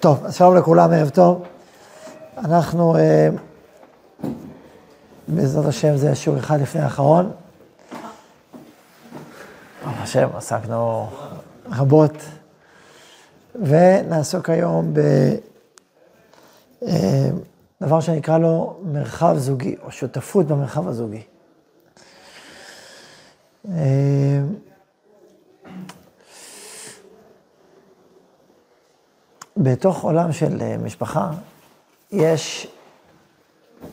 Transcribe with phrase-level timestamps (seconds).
[0.00, 1.42] טוב, אז שלום לכולם, ערב טוב.
[2.38, 3.28] אנחנו, אה,
[5.28, 7.32] בעזרת השם, זה שיעור אחד לפני האחרון.
[9.84, 11.10] ברוך השם, עסקנו
[11.70, 12.12] רבות,
[13.54, 14.94] ונעסוק היום
[16.82, 21.22] בדבר אה, שנקרא לו מרחב זוגי, או שותפות במרחב הזוגי.
[23.70, 24.40] אה,
[29.58, 31.30] בתוך עולם של אה, משפחה,
[32.12, 32.68] יש,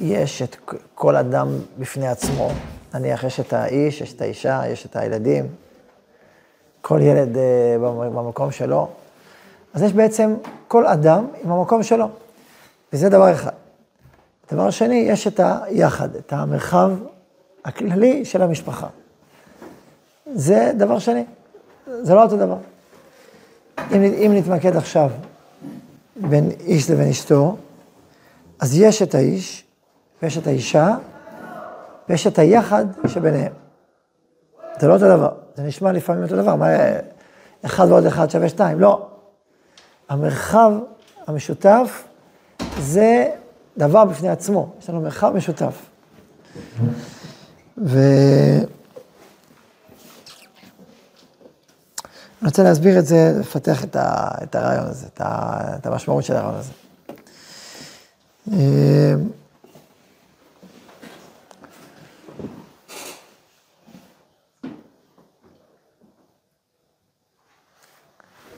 [0.01, 0.55] יש את
[0.95, 1.47] כל אדם
[1.79, 2.49] בפני עצמו.
[2.93, 5.47] נניח, יש את האיש, יש את האישה, יש את הילדים,
[6.81, 7.77] כל ילד אה,
[8.09, 8.87] במקום שלו.
[9.73, 10.35] אז יש בעצם
[10.67, 12.09] כל אדם עם המקום שלו,
[12.93, 13.51] וזה דבר אחד.
[14.51, 16.91] דבר שני, יש את היחד, את המרחב
[17.65, 18.87] הכללי של המשפחה.
[20.34, 21.25] זה דבר שני,
[22.01, 22.57] זה לא אותו דבר.
[23.91, 25.12] אם, אם נתמקד עכשיו
[26.16, 27.58] בין איש לבין אשתו,
[28.60, 29.66] אז יש את האיש,
[30.21, 30.96] ויש את האישה,
[32.10, 33.54] ויש את היחד שביניהם.
[34.80, 36.68] זה לא אותו דבר, זה נשמע לפעמים אותו דבר, מה,
[37.66, 39.08] אחד ועוד אחד שווה שתיים, לא.
[40.10, 40.71] המרחב
[41.27, 42.04] המשותף
[42.80, 43.27] זה
[43.77, 45.86] דבר בפני עצמו, יש לנו מרחב משותף.
[47.86, 47.99] ו...
[52.55, 56.35] רוצה להסביר את זה, לפתח את, ה, את הרעיון הזה, את, ה, את המשמעות של
[56.35, 56.71] הרעיון הזה.
[58.51, 59.29] אמ,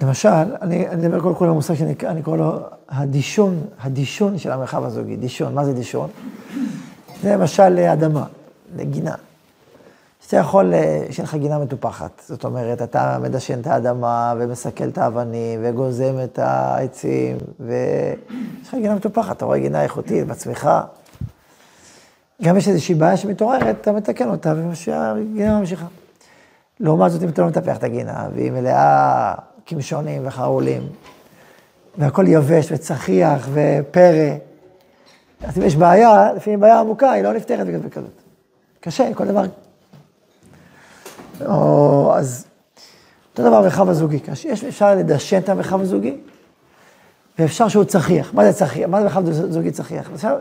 [0.01, 0.29] למשל,
[0.61, 5.15] אני, אני מדבר קודם כל על מושג שאני קורא לו הדישון, הדישון של המרחב הזוגי.
[5.15, 6.09] דישון, מה זה דישון?
[7.23, 8.25] זה למשל אדמה,
[8.75, 9.15] לגינה.
[10.27, 12.21] שאתה יכול, אה, שיהיה לך גינה מטופחת.
[12.27, 18.95] זאת אומרת, אתה מדשן את האדמה ומסכל את האבנים וגוזם את העצים, ויש לך גינה
[18.95, 20.83] מטופחת, אתה רואה גינה איכותית, מצמיחה.
[22.41, 25.85] גם יש איזושהי בעיה שמתעוררת, אתה מתקן אותה, והגינה ממשיכה.
[26.79, 29.33] לעומת זאת, אם אתה לא מטפח את הגינה, והיא מלאה
[29.65, 30.81] קמשונים וחרולים,
[31.97, 34.35] והכל יבש וצחיח ופרא,
[35.43, 38.21] אז אם יש בעיה, לפעמים בעיה עמוקה, היא לא נפתרת בקלות.
[38.79, 39.43] קשה, כל דבר
[41.45, 42.45] או, אז
[43.31, 44.19] אותו דבר המרחב הזוגי.
[44.45, 46.17] יש, אפשר לדשן את המרחב הזוגי,
[47.39, 48.33] ואפשר שהוא צחיח.
[48.33, 48.89] מה זה צחיח?
[48.89, 50.09] מה זה מרחב זוגי צחיח?
[50.13, 50.37] עכשיו,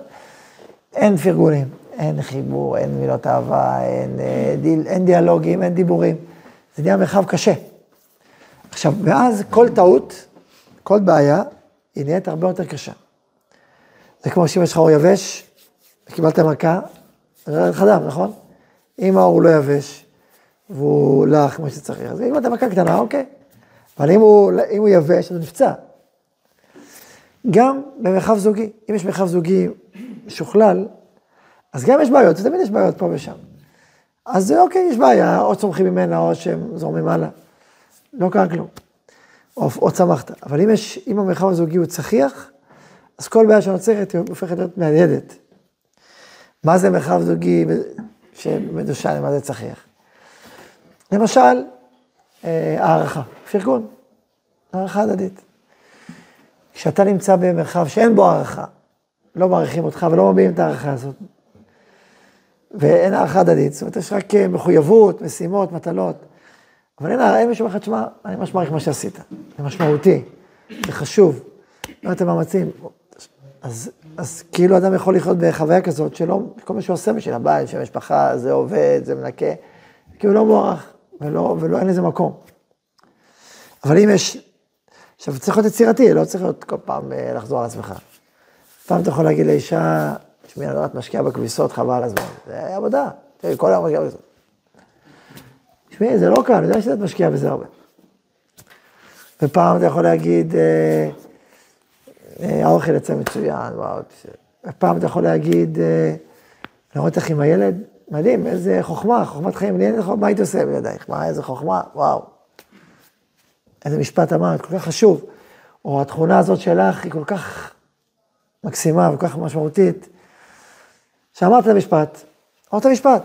[0.94, 1.68] אין פרגונים,
[1.98, 6.16] אין חיבור, אין מילות אהבה, אין, אה, דיל, אין דיאלוגים, אין דיבורים.
[6.76, 7.52] זה נהיה מרחב קשה.
[8.70, 10.24] עכשיו, ואז כל טעות,
[10.82, 11.42] כל בעיה,
[11.94, 12.92] היא נהיית הרבה יותר קשה.
[14.24, 15.46] זה כמו שאם יש לך אור יבש,
[16.10, 16.80] וקיבלת מכה,
[17.46, 18.32] זה לא לך דם, נכון?
[18.98, 20.05] אם האור לא יבש,
[20.70, 22.12] והוא לח כמו שצריך.
[22.12, 23.24] אז אם אתה מכה קטנה, אוקיי.
[23.98, 25.72] אבל אם הוא, אם הוא יבש, אז הוא נפצע.
[27.50, 29.68] גם במרחב זוגי, אם יש מרחב זוגי
[30.26, 30.86] משוכלל,
[31.72, 33.32] אז גם יש בעיות, תמיד יש בעיות פה ושם.
[34.26, 37.28] אז אוקיי, יש בעיה, או צומחים ממנה, או שהם זורמים הלאה.
[38.12, 38.66] לא קרה כלום.
[39.56, 40.42] או, או צמחת.
[40.42, 42.50] אבל אם, יש, אם המרחב הזוגי הוא צחיח,
[43.18, 45.34] אז כל בעיה שנוצרת היא הופכת להיות מהדהדת.
[46.64, 47.64] מה זה מרחב זוגי
[48.34, 49.78] שמדושן, מה זה צחיח?
[51.12, 51.64] למשל,
[52.44, 53.22] אה, הערכה,
[53.52, 53.86] פרגון,
[54.72, 55.40] הערכה הדדית.
[56.74, 58.64] כשאתה נמצא במרחב שאין בו הערכה,
[59.36, 61.14] לא מעריכים אותך ולא מביעים את הערכה הזאת,
[62.70, 66.16] ואין הערכה הדדית, זאת אומרת, יש רק אה, מחויבות, משימות, מטלות,
[67.00, 69.18] אבל אין, אין מישהו אחד, שמע, אני ממש מעריך מה שעשית,
[69.58, 70.22] זה משמעותי,
[70.86, 71.40] זה חשוב,
[72.02, 72.70] לא אתם מאמצים.
[73.62, 77.64] אז, אז כאילו אדם יכול לחיות בחוויה כזאת שלא, כל מה שהוא עושה בשביל הבית,
[77.64, 79.46] בשביל המשפחה, זה עובד, זה מנקה,
[80.18, 80.95] כאילו לא מוערך.
[81.20, 82.40] ולא, ולא אין לזה מקום.
[83.84, 84.38] אבל אם יש,
[85.16, 87.94] עכשיו צריך להיות יצירתי, לא צריך להיות כל פעם אה, לחזור על עצמך.
[88.86, 90.14] פעם אתה יכול להגיד לאישה,
[90.46, 92.22] תשמעי, אני לא יודעת, משקיעה בכביסות, חבל הזמן.
[92.46, 94.22] זה עבודה, תראי, כל היום משקיעה בכביסות.
[95.90, 97.64] תשמעי, זה לא קל, אני יודע שאת משקיעה בזה הרבה.
[99.42, 101.10] ופעם אתה יכול להגיד, אה,
[102.40, 103.98] אה, האוכל יצא מצוין, וואו,
[104.66, 105.78] ופעם אתה יכול להגיד,
[106.96, 109.78] רואה אותך עם הילד, מדהים, איזה חוכמה, חוכמת חיים,
[110.16, 111.10] מה היית עושה בידייך?
[111.10, 112.22] מה, איזה חוכמה, וואו.
[113.84, 115.24] איזה משפט אמרת, כל כך חשוב.
[115.84, 117.70] או התכונה הזאת שלך היא כל כך
[118.64, 120.08] מקסימה וכל כך משמעותית.
[121.32, 122.18] שאמרת את המשפט,
[122.72, 123.22] אמרת משפט.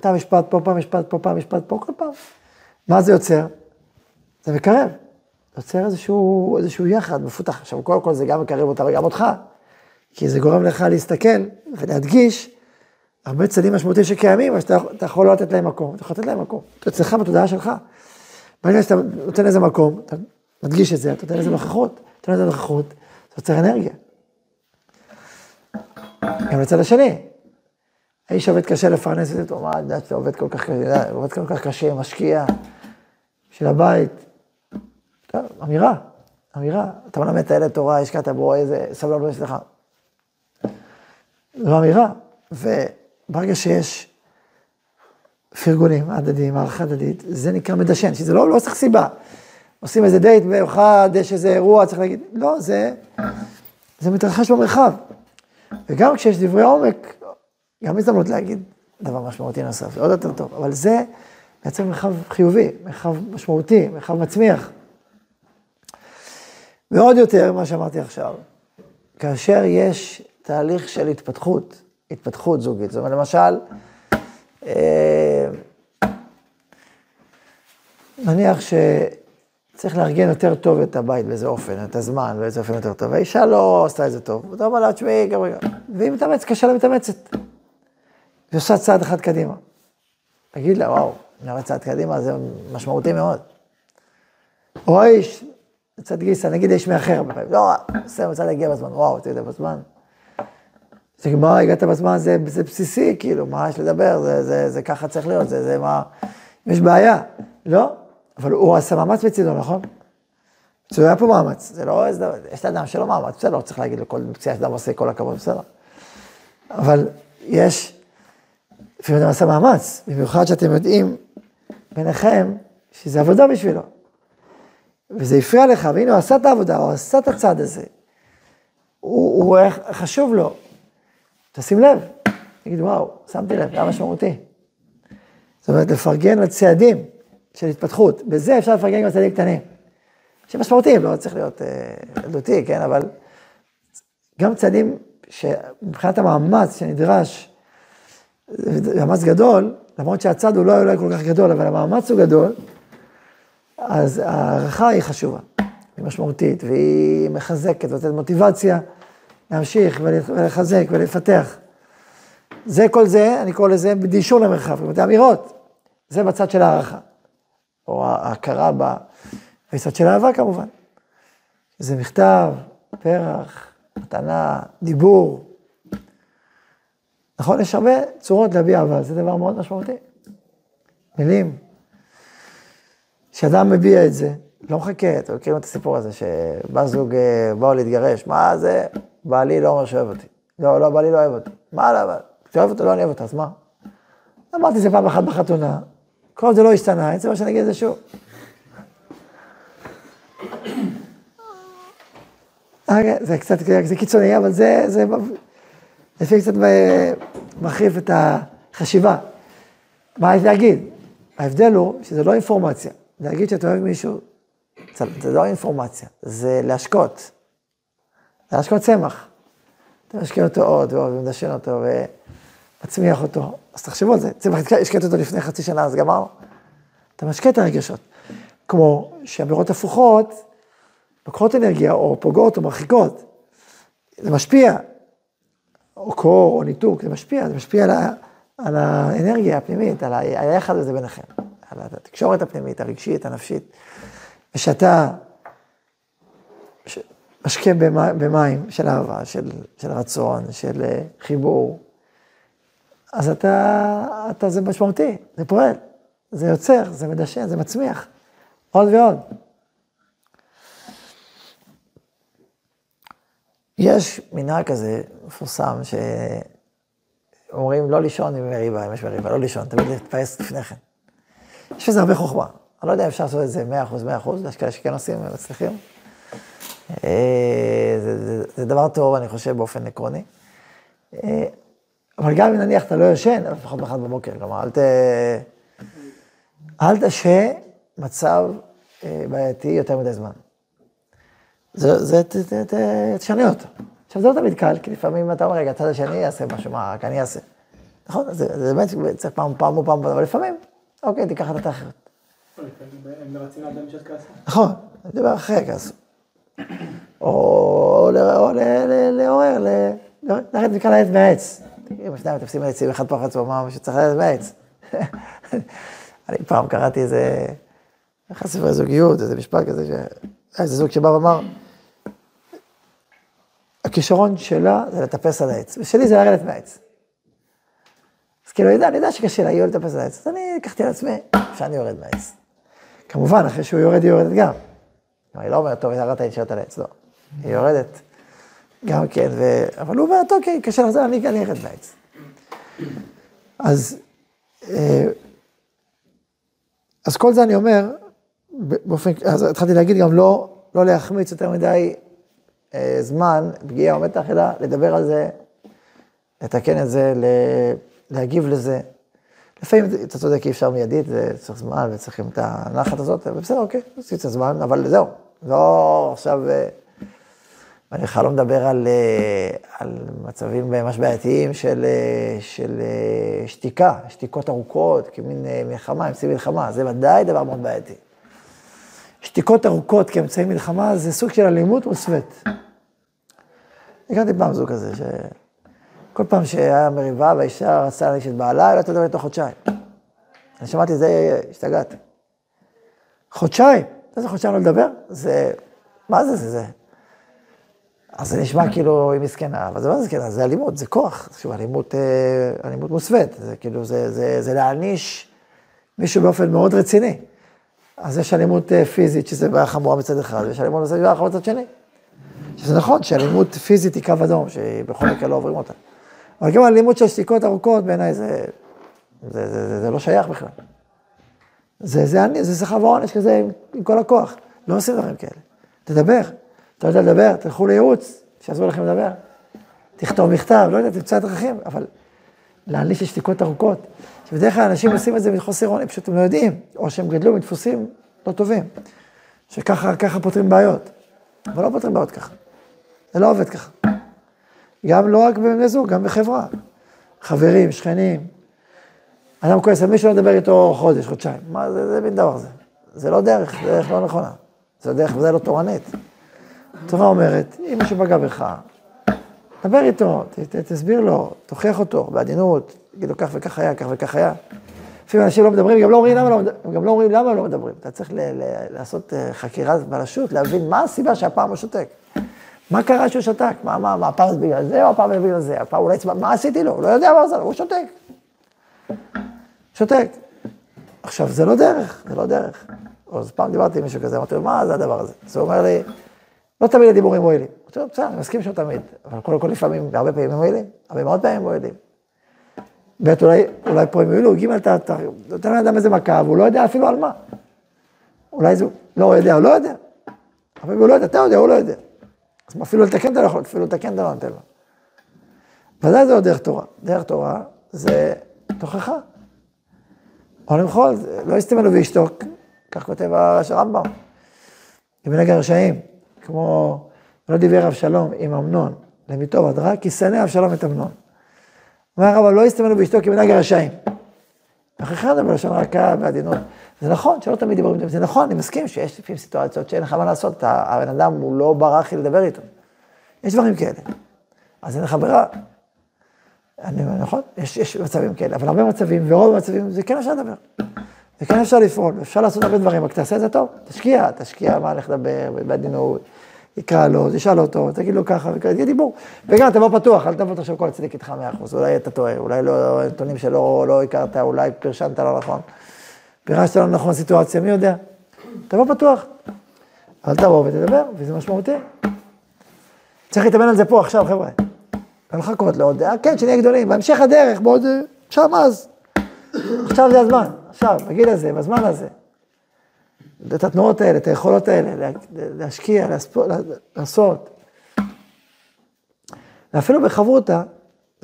[0.00, 2.10] אתה משפט פה, פעם משפט פה, פעם משפט פה, כל פעם.
[2.88, 3.46] מה זה יוצר?
[4.44, 4.88] זה מקרב.
[5.56, 7.60] יוצר איזשהו, איזשהו יחד מפותח.
[7.60, 9.24] עכשיו, קודם כל זה גם מקרב אותה וגם אותך,
[10.14, 11.44] כי זה גורם לך להסתכל
[11.76, 12.53] ולהדגיש
[13.24, 14.60] הרבה צדדים משמעותיים שקיימים, אבל
[14.96, 16.60] אתה יכול לא לתת להם מקום, אתה יכול לתת להם מקום.
[16.80, 17.70] אתה אצלך בתודעה שלך.
[18.64, 18.94] ברגע שאתה
[19.26, 20.16] נותן לזה מקום, אתה
[20.62, 22.94] מדגיש את זה, אתה נותן לזה נוכחות, אתה נותן לזה נוכחות, זה
[23.38, 23.92] יוצר אנרגיה.
[26.22, 27.18] גם לצד השני,
[28.28, 31.32] האיש עובד קשה לפרנס את זה, מה, אני יודעת שאתה עובד כל כך קשה, עובד
[31.32, 32.44] כל כך קשה, משקיע,
[33.50, 34.10] של הבית.
[35.62, 35.94] אמירה,
[36.56, 36.90] אמירה.
[37.10, 39.54] אתה מלמד את הילד תורה, השקעת בו איזה סבלנות יש לך.
[41.54, 42.12] זו אמירה.
[43.28, 44.08] וברגע שיש
[45.64, 49.08] פרגונים הדדיים, הערכה הדדית, זה נקרא מדשן, שזה לא, לא צריך סיבה.
[49.80, 52.94] עושים איזה דייט מיוחד, יש איזה אירוע, צריך להגיד, לא, זה,
[53.98, 54.92] זה מתרחש במרחב.
[55.88, 57.14] וגם כשיש דברי עומק,
[57.84, 58.62] גם הזדמנות להגיד
[59.02, 61.04] דבר משמעותי נוסף, זה עוד יותר טוב, אבל זה
[61.64, 64.70] מייצר מרחב חיובי, מרחב משמעותי, מרחב מצמיח.
[66.90, 68.34] ועוד יותר, מה שאמרתי עכשיו,
[69.18, 71.82] כאשר יש תהליך של התפתחות,
[72.14, 73.60] התפתחות זוגית, זאת אומרת, למשל,
[74.66, 75.48] אה,
[78.18, 83.12] נניח שצריך לארגן יותר טוב את הבית באיזה אופן, את הזמן באיזה אופן יותר טוב,
[83.12, 85.58] והאישה לא עשתה את זה טוב, אתה אומר לה, תשמעי, גם רגע,
[85.96, 87.14] והיא מתאמצת, קשה לה מתאמצת.
[88.52, 89.54] היא עושה צעד אחד קדימה.
[90.50, 91.12] תגיד לה, וואו,
[91.44, 92.32] נראה צעד קדימה, זה
[92.72, 93.40] משמעותי מאוד.
[94.86, 95.44] או האיש,
[96.02, 97.72] צד גיסא, נגיד איש מאחר, לא,
[98.04, 99.78] בסדר, מצד להגיע בזמן, וואו, אתה יודע, בזמן.
[101.18, 105.08] זה גמר, הגעת בזמן, זה, זה בסיסי, כאילו, מה יש לדבר, זה, זה, זה ככה
[105.08, 106.02] צריך להיות, זה, זה מה,
[106.66, 107.22] יש בעיה.
[107.66, 107.92] לא,
[108.38, 109.80] אבל הוא עשה מאמץ מצידו, נכון?
[110.90, 113.78] זה היה פה מאמץ, זה לא איזה דבר, יש לאדם שלא מאמץ, בסדר, לא צריך
[113.78, 115.60] להגיד לכל פציעה שאדם עושה כל הכבוד, בסדר.
[116.70, 117.08] אבל
[117.46, 118.00] יש,
[119.00, 121.16] לפעמים אדם עשה מאמץ, במיוחד שאתם יודעים
[121.92, 122.52] ביניכם
[122.92, 123.82] שזה עבודה בשבילו.
[125.10, 127.82] וזה הפריע לך, והנה הוא עשה את העבודה, הוא עשה את הצעד הזה.
[129.00, 129.58] הוא, הוא
[129.92, 130.54] חשוב לו.
[131.56, 131.98] תשים לב,
[132.64, 134.36] תגיד, וואו, שמתי לב, זה היה משמעותי.
[135.60, 137.04] זאת אומרת, לפרגן לצעדים
[137.54, 138.22] של התפתחות.
[138.28, 139.60] בזה אפשר לפרגן גם צעדים קטנים.
[140.48, 141.60] שמשמעותיים, לא צריך להיות
[142.16, 143.02] ילדותי, אה, כן, אבל
[144.40, 144.96] גם צעדים
[145.28, 147.50] שמבחינת המאמץ שנדרש,
[148.96, 152.52] מאמץ גדול, למרות שהצד הוא לא אולי כל כך גדול, אבל המאמץ הוא גדול,
[153.78, 155.38] אז ההערכה היא חשובה,
[155.96, 158.78] היא משמעותית, והיא מחזקת, נותנת מוטיבציה
[159.54, 161.56] להמשיך ולחזק ולפתח.
[162.66, 165.70] זה כל זה, אני קורא לזה בדישון למרחב, זאת אומרת, אמירות.
[166.08, 166.98] זה בצד של הערכה,
[167.88, 168.72] או ההכרה
[169.72, 170.66] בצד של אהבה כמובן.
[171.78, 172.52] זה מכתב,
[173.02, 173.66] פרח,
[173.98, 175.44] מתנה, דיבור.
[177.40, 177.60] נכון?
[177.60, 179.96] יש הרבה צורות להביע אהבה, זה דבר מאוד משמעותי.
[181.18, 181.56] מילים.
[183.32, 184.34] כשאדם מביע את זה,
[184.70, 188.86] לא מחכה, אתם מכירים את הסיפור הזה, שבא זוג אה, באו להתגרש, מה זה,
[189.24, 190.26] בעלי לא אומר שאוהב אותי.
[190.58, 191.50] לא, לא, בעלי לא אוהב אותי.
[191.72, 192.12] מה, לא,
[192.50, 193.48] כשאוהב אותו, לא אני אוהב אותו, אז מה?
[194.54, 195.78] אמרתי זה פעם אחת בחתונה,
[196.34, 197.98] כל זה לא השתנה, אין סיבה שאני אגיד את זה שוב.
[203.20, 205.04] זה קצת, זה קיצוני, אבל זה, זה,
[206.20, 206.52] לפי קצת
[207.62, 209.16] מחריף את החשיבה.
[210.18, 210.78] מה יש להגיד?
[211.38, 212.92] ההבדל הוא שזה לא אינפורמציה.
[213.20, 214.20] להגיד שאתה אוהב מישהו,
[215.20, 217.30] זה לא אינפורמציה, זה להשקות.
[218.54, 219.26] זה להשקות צמח.
[220.08, 221.82] אתה משקיע אותו עוד ועוד ומדשן אותו
[222.82, 223.58] ומצמיח אותו.
[223.74, 226.24] אז תחשבו על זה, צמח, השקעת אותו לפני חצי שנה, אז גמר.
[227.16, 228.00] אתה משקה את הרגשות.
[228.68, 230.34] כמו שאמירות הפוכות
[231.26, 233.24] לוקחות אנרגיה, או פוגעות, או מרחיקות.
[234.18, 234.76] זה משפיע.
[235.96, 238.08] או קור, או ניתוק, זה משפיע, זה משפיע על, ה,
[238.58, 241.22] על האנרגיה הפנימית, על היחד הזה ביניכם.
[241.70, 243.72] על התקשורת הפנימית, הרגשית, הנפשית,
[244.54, 245.10] ושאתה
[247.46, 247.70] משקה
[248.18, 251.80] במים של אהבה, של, של רצון, של אה, חיבור,
[253.12, 255.74] אז אתה, אתה, זה משמעותי, זה פועל,
[256.32, 258.06] זה יוצר, זה מדשן, זה מצמיח,
[258.70, 259.16] עוד ועוד.
[263.78, 265.80] יש מנהג כזה מפורסם,
[267.50, 270.74] שאומרים לא לישון עם מריבה, אם יש מריבה, לא לישון, תמיד להתפעס לפני כן.
[271.76, 272.46] יש בזה הרבה חוכמה.
[272.82, 275.78] אני לא יודע אם אפשר לעשות את זה 100%, 100%, יש כאלה שכן עושים ומצליחים.
[277.04, 280.24] אה, זה, זה, זה דבר טוב, אני חושב, באופן עקרוני.
[281.14, 281.46] אה,
[282.18, 284.78] אבל גם אם נניח אתה לא ישן, לפחות באחד בבוקר, כלומר, אל ת...
[286.82, 287.48] אל תשהה
[287.98, 288.50] מצב
[289.04, 290.30] אה, בעייתי יותר מדי זמן.
[291.74, 292.22] זה, זה,
[293.18, 293.66] תשנה אותו.
[294.06, 296.92] עכשיו, זה לא תמיד קל, כי לפעמים אתה אומר, רגע, הצד השני יעשה משהו, מה
[296.94, 297.40] רק אני אעשה.
[298.08, 300.56] נכון, זה, זה באמת צריך פעם, פעם פעם, אבל לפעמים
[301.04, 302.10] אוקיי, תיקח את האחרת.
[304.46, 304.68] נכון,
[305.04, 305.92] אני מדבר אחרי כעס.
[307.20, 309.58] או לעורר,
[310.22, 311.62] לרדת מכאן לעץ מהעץ.
[312.06, 314.52] אם השניים תופסים עצים, אחד פה, אחד פה, מה שצריך לרדת מהעץ.
[316.28, 317.46] אני פעם קראתי איזה,
[318.32, 320.04] אחד ספרי זוגיות, איזה משפט כזה,
[320.58, 321.40] איזה זוג שבא ואמר,
[323.84, 326.78] הכישרון שלה זה לטפס על העץ, ושלי זה לרדת מהעץ.
[328.46, 330.82] אז כאילו, אני יודע, אני יודע שקשה לה, היא לטפס על העץ, אז אני לקחתי
[330.82, 331.18] על עצמי,
[331.58, 332.32] שאני יורד מהעץ.
[333.08, 334.52] כמובן, אחרי שהוא יורד, היא יורדת גם.
[335.40, 336.86] היא לא אומרת, טוב, היא נשארת על העץ, לא.
[337.42, 338.00] היא יורדת
[338.84, 339.64] גם כן, ו...
[339.80, 341.92] אבל הוא אומר, אוקיי, קשה לחזור, אני ארד מהעץ.
[343.58, 343.98] אז,
[344.70, 345.06] אה,
[347.06, 347.90] אז כל זה אני אומר,
[348.84, 351.94] באופן, אז התחלתי להגיד גם לא, לא להחמיץ יותר מדי
[352.74, 355.28] אה, זמן, פגיעה או מתח, אלא לדבר על זה,
[356.42, 357.14] לתקן את זה,
[358.10, 358.80] להגיב לזה.
[359.62, 363.80] לפעמים אתה צודק, אי אפשר מיידית, זה צריך זמן וצריכים את הנחת הזאת, ובסדר, אוקיי,
[363.98, 365.06] עשיתי את הזמן, אבל זהו,
[365.46, 366.68] לא עכשיו, אה,
[367.92, 371.86] אני בכלל לא מדבר על, אה, על מצבים ממש בעייתיים של,
[372.40, 372.80] של
[373.46, 377.94] שתיקה, שתיקות ארוכות, כמין מלחמה, אמצעי מלחמה, זה ודאי דבר מאוד בעייתי.
[379.20, 382.44] שתיקות ארוכות כאמצעי מלחמה זה סוג של אלימות מוסווית.
[384.10, 388.82] הכרתי פעם זוג כזה, שכל פעם שהיה מריבה והאישה רצתה להעניש את בעלה, היא לא
[388.82, 389.54] תדבר איתו חודשיים.
[390.60, 391.96] אני שמעתי את זה, השתגעתי.
[393.30, 393.93] חודשיים?
[394.16, 394.86] איזה חודשיים לא לדבר?
[395.08, 395.52] זה,
[396.08, 396.50] מה זה זה?
[396.50, 396.64] זה?
[398.12, 400.30] אז זה נשמע כאילו היא מסכנה, אבל זה זה מסכנה?
[400.30, 405.28] זה אלימות, זה כוח, שוב, אלימות, אה, אלימות מוסווית, זה כאילו, זה, זה, זה להעניש
[405.98, 407.18] מישהו באופן מאוד רציני.
[407.96, 411.44] אז יש אלימות אה, פיזית, שזה בעיה חמורה מצד אחד, ויש אלימות בעיה חמורה מצד
[411.44, 411.64] שני.
[412.56, 415.72] שזה נכון שאלימות פיזית היא קו אדום, שבכל מקרה לא עוברים אותה.
[416.40, 418.44] אבל גם אלימות של שתיקות ארוכות, בעיניי זה,
[419.30, 420.48] זה, זה, זה, זה לא שייך בכלל.
[421.84, 424.36] זה, זה, זה, זה שכר ועונש כזה עם, עם כל הכוח.
[424.68, 425.40] לא עושים דברים כאלה.
[425.84, 426.20] תדבר.
[426.78, 429.10] אתה יודע לדבר, תלכו לייעוץ, שיעזרו לכם לדבר.
[429.96, 431.86] תכתוב מכתב, לא יודע, תמצא דרכים, אבל
[432.66, 433.86] להעניש לשתיקות ארוכות.
[434.30, 437.32] שבדרך כלל אנשים עושים את זה מחוסר עונש, פשוט הם לא יודעים, או שהם גדלו
[437.32, 437.86] מדפוסים
[438.26, 438.64] לא טובים,
[439.48, 440.90] שככה פותרים בעיות.
[441.46, 442.32] אבל לא פותרים בעיות ככה.
[443.12, 443.70] זה לא עובד ככה.
[444.86, 446.46] גם לא רק בבני זוג, גם בחברה.
[447.20, 448.33] חברים, שכנים.
[449.46, 451.40] אדם כועס על מישהו לדבר איתו חודש, חודשיים.
[451.52, 452.48] מה זה, זה מין דבר זה?
[452.94, 454.30] זה לא דרך, זה דרך לא נכונה.
[454.82, 455.82] זה דרך, וזה לא תורנית.
[456.84, 458.44] התורה אומרת, אם מישהו פגע בך,
[459.64, 463.86] דבר איתו, ת, ת, תסביר לו, תוכיח אותו בעדינות, תגיד לו כך וכך היה, כך
[463.88, 464.32] וכך היה.
[465.06, 466.40] לפעמים אנשים לא מדברים, גם לא אומרים למה לא,
[466.74, 467.74] גם לא אומרים למה לא מדברים.
[467.80, 471.88] אתה צריך ל, ל, לעשות אה, חקירה בלשות, להבין מה הסיבה שהפעם הוא שותק.
[472.70, 473.54] מה קרה שהוא שתק?
[473.64, 475.60] מה, מה, מה, הפעם זה בגלל זה או הפעם זה בגלל זה?
[475.60, 476.80] הפעם אולי, מה עשיתי לו?
[476.80, 478.03] לא יודע מה זה, הוא שותק.
[479.74, 480.08] שותק.
[481.02, 482.66] עכשיו, זה לא דרך, זה לא דרך.
[483.12, 485.12] אז פעם דיברתי עם מישהו כזה, אמרתי לו, מה זה הדבר הזה?
[485.26, 485.82] אז הוא אומר לי,
[486.60, 487.46] לא תמיד הדיבורים מועילים.
[487.62, 490.64] אמרתי לו, בסדר, אני מסכים שלא תמיד, אבל קודם כל לפעמים, והרבה פעמים הם מועילים,
[490.90, 491.74] הרבה מאוד פעמים מועילים.
[493.00, 494.96] ב', אולי, אולי פה הם יועילו, ג', אתה
[495.28, 497.10] נותן לאדם איזה מכה, והוא לא יודע אפילו על מה.
[498.32, 498.64] אולי זה,
[498.96, 499.74] לא הוא יודע, הוא לא יודע.
[500.64, 501.74] אבל הוא לא יודע, אתה יודע, הוא לא יודע.
[502.48, 504.36] אז אפילו לתקן אתה לא יכול, אפילו לתקן אתה לא נותן לו.
[505.82, 506.64] ודאי זה לא דרך תורה.
[506.82, 508.14] דרך תורה זה
[508.58, 508.96] תוכחה.
[510.48, 510.94] או למחול,
[511.26, 512.24] לא יסתם לו וישתוק,
[512.70, 513.82] כך כותב הרמב"ם.
[515.04, 515.80] כמנהג הרשעים,
[516.22, 516.78] כמו
[517.28, 518.74] לא דיבר אבשלום עם אמנון
[519.08, 520.90] למיתו בדרה, כי שנא אבשלום את אמנון.
[521.96, 523.70] אומר הרב, לא יסתם לו וישתוק כמנהג הרשעים.
[524.82, 526.38] אחרי לדבר בלשון רכה ועדינות.
[526.80, 530.04] זה נכון שלא תמיד דיבורים, זה נכון, אני מסכים שיש לפעמים סיטואציות שאין לך מה
[530.04, 532.42] לעשות, הבן אדם הוא לא ברח לי לדבר איתו.
[533.24, 533.78] יש דברים כאלה.
[534.62, 535.26] אז אין לך ברירה.
[536.62, 540.34] אני, נכון, יש, יש מצבים כאלה, אבל הרבה מצבים, ורוב המצבים, זה כן אפשר לדבר.
[541.20, 544.58] זה כן אפשר לפעול, אפשר לעשות הרבה דברים, רק תעשה את זה טוב, תשקיע, תשקיע
[544.58, 546.00] מה הולך לדבר, בעדינות,
[546.56, 548.94] יקרא לו, תשאל אותו, תגיד לו ככה, יהיה דיבור.
[549.28, 552.42] וגם תבוא פתוח, אל תבוא עכשיו כל הצדיק איתך מאה אחוז, אולי אתה טועה, אולי
[552.42, 555.40] לא, נתונים שלא לא הכרת, אולי פרשנת לא נכון.
[556.24, 557.74] פירשת לא נכון סיטואציה, מי יודע?
[558.48, 559.04] תבוא פתוח.
[560.08, 561.56] אל תבוא ותדבר, וזה משמעותי.
[563.10, 564.43] צריך להתאמן על זה פה עכשיו, חבר'ה.
[565.14, 567.62] לא לחכות לעוד, אה, כן, שנהיה גדולים, בהמשך הדרך, בעוד,
[568.10, 568.68] שם אז.
[569.70, 571.88] עכשיו זה הזמן, עכשיו, בגיל הזה, בזמן הזה.
[573.34, 575.88] את התנועות האלה, את היכולות האלה, להשקיע,
[576.76, 577.30] לעשות.
[579.54, 580.42] ואפילו בחברותה,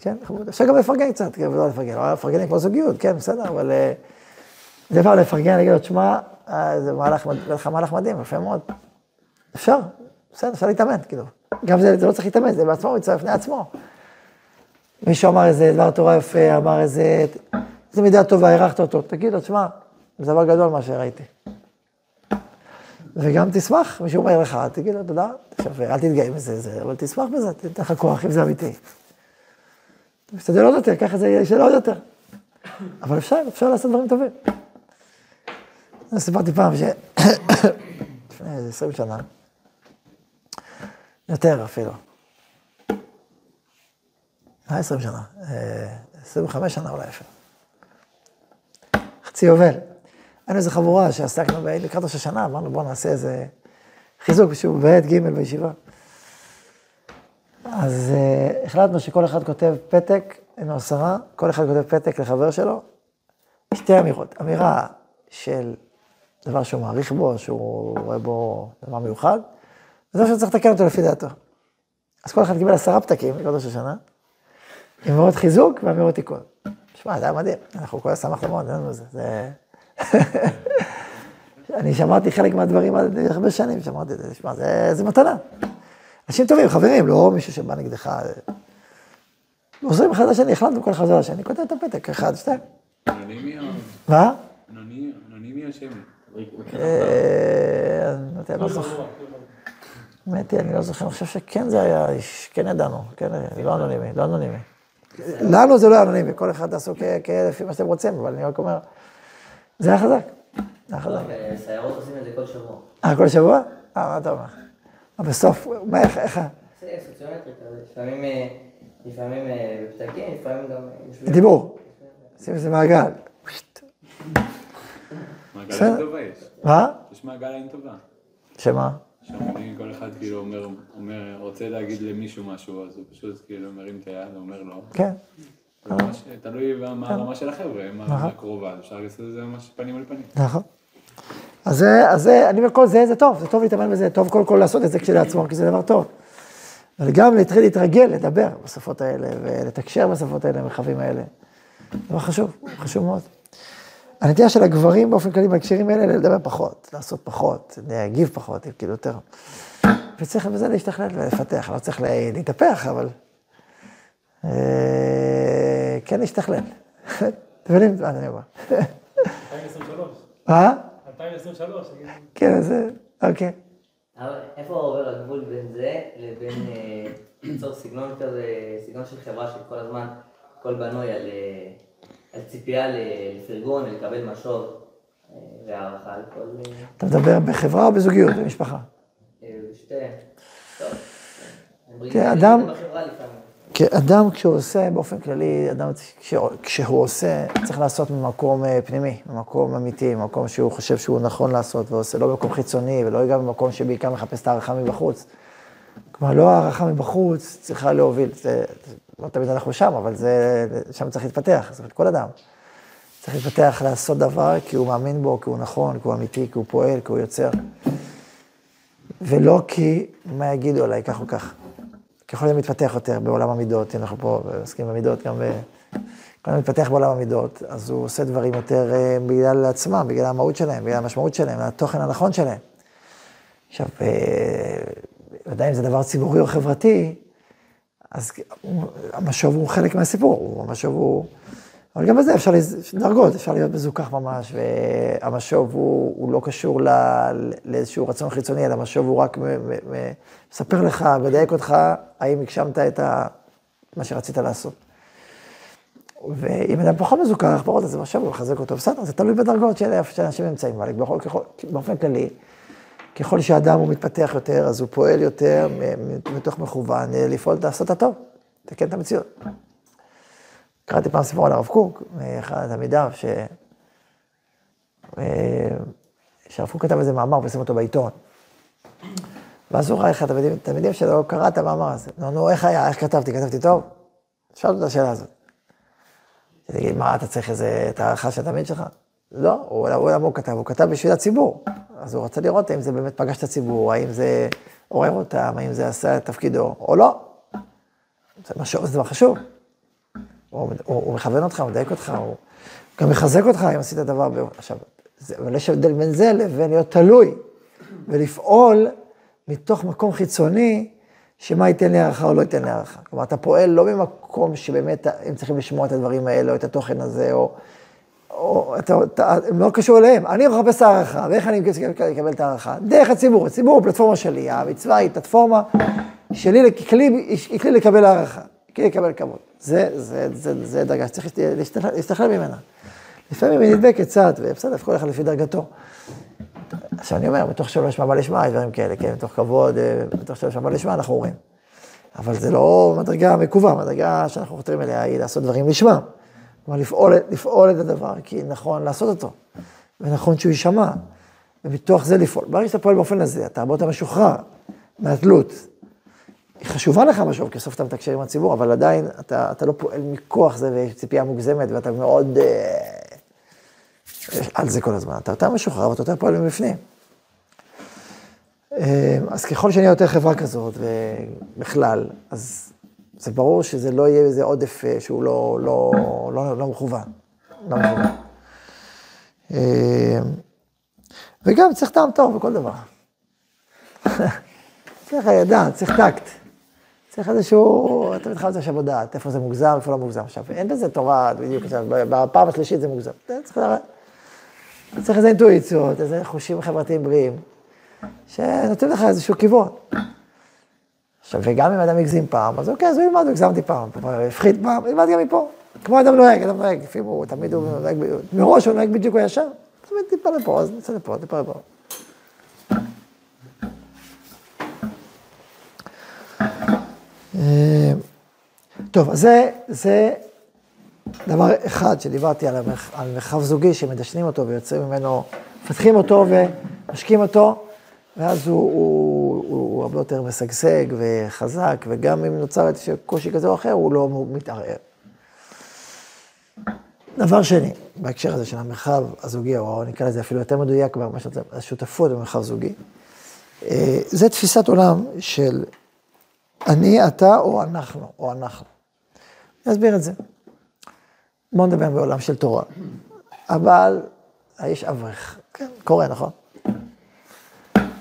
[0.00, 3.44] כן, בחברותה, אפשר גם לפרגן קצת, כן, לא לפרגן, לא לפרגן כמו זוגיות, כן, בסדר,
[3.48, 3.70] אבל...
[3.70, 3.92] אה,
[4.90, 8.60] זה פעם לפרגן, להגיד לו, תשמע, אה, זה מהלך, לך מהלך מדהים, יפה מאוד.
[9.54, 9.78] אפשר,
[10.32, 11.24] בסדר, אפשר להתאמן, כאילו.
[11.64, 13.70] גם זה, זה לא צריך להתאמן, זה בעצמו מצווה בפני עצמו.
[15.06, 17.26] מישהו אמר איזה דבר תורה יפה, אמר איזה,
[17.90, 19.66] איזה מידה טובה, הערכת אותו, תגיד לו, תשמע,
[20.18, 21.22] זה דבר גדול מה שראיתי.
[23.16, 25.28] וגם תשמח, מישהו אומר לך, תגיד לו תודה,
[25.58, 28.72] עכשיו, אל תתגאה בזה, זה, אבל תשמח בזה, תתן לך כוח אם זה אמיתי.
[30.36, 31.94] תשתדל עוד יותר, ככה זה יהיה עוד יותר.
[33.02, 34.30] אבל אפשר, אפשר לעשות דברים טובים.
[36.12, 36.80] אני סיפרתי פעם ש...
[38.30, 39.16] לפני איזה עשרים שנה,
[41.28, 41.92] יותר אפילו.
[44.70, 45.22] מה 20 שנה?
[46.22, 47.30] 25 שנה אולי אפילו.
[49.24, 49.74] חצי יובל.
[50.46, 53.46] היינו איזה חבורה שעסקנו לקראת ראש השנה, אמרנו בואו נעשה איזה
[54.24, 55.70] חיזוק בשביל בעת ג' בישיבה.
[57.64, 62.82] אז uh, החלטנו שכל אחד כותב פתק, היינו עשרה, כל אחד כותב פתק לחבר שלו,
[63.74, 64.34] שתי אמירות.
[64.40, 64.86] אמירה
[65.30, 65.74] של
[66.46, 69.40] דבר שהוא מעריך בו, שהוא רואה בו דבר מיוחד,
[70.14, 71.26] וזה שהוא צריך לתקן אותו לפי דעתו.
[72.24, 73.94] אז כל אחד קיבל עשרה פתקים לקראת ראש השנה,
[75.04, 76.40] עם אמירות חיזוק ואמירות תיקון.
[76.94, 79.04] שמע, זה היה מדהים, אנחנו כל השמחנו מאוד, אין לנו זה.
[79.12, 79.50] זה...
[81.80, 85.36] אני שמעתי חלק מהדברים עד הרבה שנים, שמעתי את זה, שמע, זה, זה מתנה.
[86.28, 88.10] אנשים טובים, חברים, לא מישהו שבא נגדך.
[89.82, 92.60] עוזרים אחד לשני, החלטנו כל אחד עוזר לשני, כותב את הפתק, אחד, שתיים.
[93.08, 93.64] אנונימי או...
[94.08, 94.34] מה?
[95.30, 95.88] אנונימי או שמי?
[96.74, 98.14] אה,
[98.50, 99.04] אני לא זוכר.
[100.26, 102.06] האמת היא, אני לא זוכר, אני חושב שכן זה היה,
[102.52, 103.30] כן ידענו, כן,
[103.64, 104.58] לא אנונימי, לא אנונימי.
[105.40, 106.94] לנו זה לא אנונימי, כל אחד תעשו
[107.48, 108.78] לפי מה שאתם רוצים, אבל אני רק אומר,
[109.78, 110.24] זה היה חזק.
[110.88, 111.20] זה היה חזק.
[111.56, 112.76] סיירות עושים את זה כל שבוע.
[113.04, 113.62] אה, כל שבוע?
[113.96, 114.44] אה, מה אתה אומר?
[115.18, 116.40] בסוף, מה, איך, איך?
[116.80, 117.52] זה סוציומטרי
[117.90, 118.48] לפעמים, אה,
[119.04, 120.82] לפעמים אה, בפתקים, לפעמים גם...
[121.32, 121.78] דיבור.
[122.38, 123.10] שים איזה מעגל.
[125.54, 125.84] מעגל.
[125.84, 126.50] אין טובה יש.
[126.64, 126.92] מה?
[127.12, 127.92] יש מעגל אין טובה.
[128.58, 128.90] שמה?
[129.30, 133.98] שאומרים, כל אחד כאילו אומר, אומר, רוצה להגיד למישהו משהו, אז הוא פשוט כאילו מרים
[134.02, 134.82] את היד, אומר לו.
[134.92, 135.12] כן.
[136.42, 138.04] תלוי מה הרמה של החבר'ה, מה.
[138.06, 140.22] הקרובה, אפשר לעשות את זה ממש פנים על פנים.
[140.36, 140.62] נכון.
[141.64, 141.84] אז
[142.16, 144.84] זה, אני אומר, כל זה, זה טוב, זה טוב להתאמן בזה, טוב קודם כל לעשות
[144.84, 146.08] את זה כשלעצמו, כי זה דבר טוב.
[147.00, 151.22] אבל גם להתחיל להתרגל, לדבר בשפות האלה, ולתקשר בשפות האלה, במרחבים האלה.
[152.08, 153.22] דבר חשוב, חשוב מאוד.
[154.20, 159.14] הנטייה של הגברים באופן כללי בהקשרים האלה, לדבר פחות, לעשות פחות, להגיב פחות, כאילו יותר.
[160.20, 163.08] וצריך בזה להשתכלל ולפתח, לא צריך לה- להתהפך, אבל
[164.44, 164.50] אה,
[166.04, 166.60] כן להשתכלל.
[167.18, 167.30] אתם
[167.74, 168.40] מבינים מה אני אומר?
[168.70, 170.08] 2023.
[170.48, 170.74] מה?
[171.08, 171.86] 2023.
[172.34, 172.88] כן, זה,
[173.22, 173.52] אוקיי.
[174.56, 178.44] איפה עובר הגבול בין זה לבין אה, ליצור סגנון כזה,
[178.86, 180.06] סגנון של חברה שכל הזמן,
[180.60, 181.22] הכל בנוי על,
[182.34, 182.96] על ציפייה ל-
[183.36, 186.40] לפרגון, לקבל משוב אה, והערכה על כל...
[186.40, 188.78] אה, אתה מדבר בחברה או בזוגיות, במשפחה?
[189.42, 190.10] אה, בשתיהן.
[190.78, 190.88] טוב.
[190.88, 193.40] הם תראה, רגילים אדם- לזה בחברה לפעמים.
[193.74, 195.90] כי אדם כשהוא עושה, באופן כללי, אדם
[196.62, 202.18] כשהוא- עושה, צריך לעשות ממקום פנימי, ממקום אמיתי, ממקום שהוא חושב שהוא נכון לעשות ועושה,
[202.18, 205.26] לא במקום חיצוני ולא גם במקום שבעיקר מחפש את ההערכה מבחוץ.
[206.12, 208.64] כלומר, לא הערכה מבחוץ צריכה להוביל, זה,
[209.22, 212.26] לא תמיד אנחנו שם, אבל זה, שם צריך להתפתח, זאת אומרת, כל אדם.
[213.20, 216.58] צריך להתפתח לעשות דבר כי הוא מאמין בו, כי הוא נכון, כי הוא אמיתי, כי
[216.58, 217.50] הוא פועל, כי הוא יוצר.
[219.20, 221.54] ולא כי מה יגידו עליי, כך או כך.
[222.28, 225.52] ככל שזה מתפתח יותר בעולם המידות, אנחנו פה עוסקים במידות, גם ב...
[226.42, 230.56] ככל שזה מתפתח בעולם המידות, אז הוא עושה דברים יותר אה, בגלל עצמם, בגלל המהות
[230.56, 232.58] שלהם, בגלל המשמעות שלהם, התוכן הנכון שלהם.
[233.68, 234.06] עכשיו, אה,
[235.46, 237.14] ודאי אם זה דבר ציבורי או חברתי,
[238.12, 238.32] אז
[239.12, 241.24] המשוב הוא חלק מהסיפור, המשוב הוא...
[241.96, 246.80] אבל גם בזה אפשר, לז- דרגות, אפשר להיות מזוכח ממש, והמשוב הוא, הוא לא קשור
[246.82, 246.88] ל,
[247.64, 249.38] לאיזשהו רצון חיצוני, אלא המשוב הוא רק
[250.52, 251.74] מספר לך, מדייק אותך,
[252.20, 253.26] האם הגשמת את ה,
[253.96, 254.74] מה שרצית לעשות.
[256.36, 259.76] ואם אדם פחות מזוכח, פחות, אז זה משוב, הוא מחזק אותו, בסדר, זה תלוי בדרגות
[259.76, 260.92] של איפה שאנשים נמצאים, אבל
[261.70, 262.28] באופן כללי,
[263.20, 265.68] ככל שאדם הוא מתפתח יותר, אז הוא פועל יותר
[266.34, 268.14] מתוך מכוון אה, לפעול, לעשות את הטוב,
[268.64, 269.26] לתקן את המציאות.
[270.84, 273.24] קראתי פעם סיפור על הרב קוק, מאחד התלמידיו, ש...
[275.18, 275.68] אה,
[276.48, 278.10] שהרב קוק כתב איזה מאמר ושים אותו בעיתון.
[279.70, 282.10] ואז הוא ראה איך התלמידים שלו קרא את המאמר הזה.
[282.18, 283.32] נו, נו, איך היה, איך כתבתי?
[283.32, 283.82] כתבתי טוב?
[284.54, 285.28] שאלתי את השאלה הזאת.
[286.64, 288.82] תגיד, מה, אתה צריך איזה, את הערכה של התלמיד שלך?
[289.32, 291.64] לא, הוא, הוא, הוא, הוא כתב, הוא כתב בשביל הציבור.
[292.00, 294.48] אז הוא רצה לראות האם זה באמת פגש את הציבור, האם זה
[294.88, 297.20] עורר אותם, האם זה עשה את תפקידו, או לא.
[298.46, 299.38] זה, משהו, זה דבר חשוב.
[300.50, 302.34] הוא, הוא, הוא מכוון אותך, הוא מדייק אותך, הוא
[303.00, 304.28] גם מחזק אותך אם עשית דבר.
[304.28, 304.38] ב...
[304.58, 304.76] עכשיו,
[305.18, 307.34] זה, אבל יש הבדל בין זה לבין להיות תלוי
[308.08, 308.88] ולפעול
[309.48, 310.90] מתוך מקום חיצוני,
[311.38, 313.00] שמה ייתן לי הערכה או לא ייתן לי הערכה.
[313.02, 317.00] כלומר, אתה פועל לא במקום שבאמת הם צריכים לשמוע את הדברים האלה, או את התוכן
[317.00, 317.54] הזה, או...
[318.30, 321.60] או אתה, אתה, הם לא קשור אליהם, אני מחפש הערכה, ואיך אני
[322.12, 322.76] אקבל את הערכה?
[322.82, 325.62] דרך הציבור, הציבור הוא פלטפורמה שלי, המצווה היא פלטפורמה
[326.32, 326.70] שלי,
[327.50, 328.40] היא כלי לקבל הערכה,
[328.76, 329.38] כלי לקבל כבוד.
[329.60, 331.26] זה, זה, זה, זה דרגה שצריך
[331.94, 332.56] להשתכלל ממנה.
[333.32, 335.64] לפעמים היא נדבקת קצת, ובסדר, כל אחד לפי דרגתו.
[336.98, 340.02] עכשיו אני אומר, מתוך שלא לשמה בא לשמה, יש דברים כאלה, כן, מתוך כבוד, אה,
[340.20, 341.32] מתוך שלא לשמה בא לשמה, אנחנו אומרים.
[342.18, 346.00] אבל זה לא מדרגה מקווה, מדרגה שאנחנו חותרים אליה היא לעשות דברים לשמה.
[346.64, 349.30] כלומר, לפעול, לפעול את הדבר, כי נכון לעשות אותו,
[350.00, 350.90] ונכון שהוא יישמע,
[351.64, 352.44] ומתוך זה לפעול.
[352.48, 354.36] ברגע שאתה פועל באופן הזה, אתה הרבה יותר משוחרר
[354.98, 355.52] מהתלות.
[356.60, 359.74] היא חשובה לך משהו, כי בסוף אתה מתקשר עם הציבור, אבל עדיין אתה, אתה לא
[359.76, 362.38] פועל מכוח זה ויש ציפייה מוגזמת, ואתה מאוד...
[362.38, 363.00] אה,
[364.54, 365.16] על זה כל הזמן.
[365.18, 366.76] אתה יותר משוחרר ואתה יותר פועל מבפנים.
[368.72, 370.74] אה, אז ככל שאני יותר חברה כזאת,
[371.56, 372.72] ובכלל, אז
[373.20, 375.90] זה ברור שזה לא יהיה איזה עודף אה, שהוא לא, לא,
[376.34, 377.12] לא, לא מכוון.
[377.68, 378.06] לא מכוון.
[379.54, 380.18] אה,
[381.46, 382.72] וגם צריך טעם טוב בכל דבר.
[385.10, 386.22] צריך ידע, צריך טקט.
[387.08, 390.20] צריך איזשהו, אתה מתחיל לזה עכשיו דעת, איפה זה מוגזם, איפה לא מוגזם.
[390.20, 393.10] עכשיו, אין בזה תורה בדיוק, בפעם השלישית זה מוגזם.
[393.44, 393.58] צריך
[395.02, 397.36] צריך איזה אינטואיציות, איזה חושים חברתיים בריאים,
[398.26, 399.68] שנותנים לך איזשהו כיוון.
[401.30, 404.86] עכשיו, וגם אם אדם הגזים פעם, אז אוקיי, אז הוא ילמד, הגזמתי פעם, הפחית פעם,
[404.86, 405.48] ילמד גם מפה.
[405.84, 407.96] כמו אדם נוהג, אדם נוהג, לפעמים הוא, תמיד הוא נוהג,
[408.32, 409.46] מראש הוא נוהג בדיוק הישר,
[409.88, 411.52] תמיד טיפה לפה, אז נצא לפה, טיפה לפה.
[417.34, 417.92] אה,
[418.90, 420.12] טוב, אז זה, זה
[421.28, 425.22] דבר אחד שדיברתי על, המרח, על מרחב זוגי, שמדשנים אותו ויוצרים ממנו,
[425.64, 427.64] מפתחים אותו ומשקים אותו,
[428.16, 433.48] ואז הוא, הוא, הוא, הוא הרבה יותר משגשג וחזק, וגם אם נוצר איזשהו קושי כזה
[433.48, 434.76] או אחר, הוא לא מתערער.
[437.18, 441.20] דבר שני, בהקשר הזה של המרחב הזוגי, או נקרא לזה אפילו יותר מדויק כבר, מה
[441.20, 442.72] שאתה, השותפות במרחב זוגי,
[443.62, 445.64] אה, זה תפיסת עולם של
[446.66, 448.66] אני, אתה או אנחנו, או אנחנו.
[449.66, 450.12] אני אסביר את זה.
[451.52, 452.62] בואו נדבר בעולם של תורה.
[453.48, 454.00] אבל
[454.58, 456.30] האיש אברך, כן, קורה, נכון?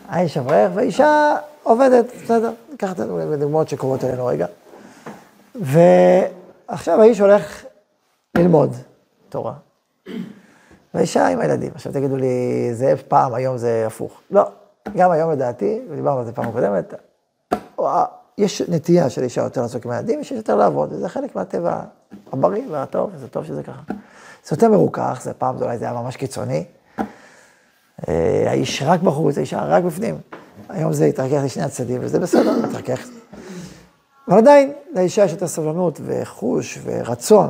[0.10, 4.45] האיש אברך והאישה עובדת, בסדר, ניקח את הדוגמאות שקורות אלינו רגע.
[5.56, 7.65] ועכשיו האיש הולך
[8.38, 8.76] ללמוד
[9.30, 9.54] תורה.
[10.93, 11.72] והאישה עם הילדים.
[11.76, 14.22] עכשיו תגידו לי, זה פעם, היום זה הפוך.
[14.32, 14.43] לא,
[14.98, 16.93] גם היום לדעתי, ודיברנו על זה פעם קודמת,
[18.38, 21.82] יש נטייה של אישה יותר לעסוק עם הילדים, יש יותר לעבוד, וזה חלק מהטבע
[22.34, 23.82] הבריא והטוב, וזה טוב שזה ככה.
[24.45, 26.65] זה יותר מרוכך, זה פעם, זה אולי זה היה ממש קיצוני.
[28.07, 30.17] אה, האיש רק בחוץ, האישה רק בפנים.
[30.69, 33.07] היום זה התרכך לשני הצדדים, וזה בסדר, מתרכך.
[34.27, 37.47] אבל עדיין, לאישה יש יותר סבלנות וחוש ורצון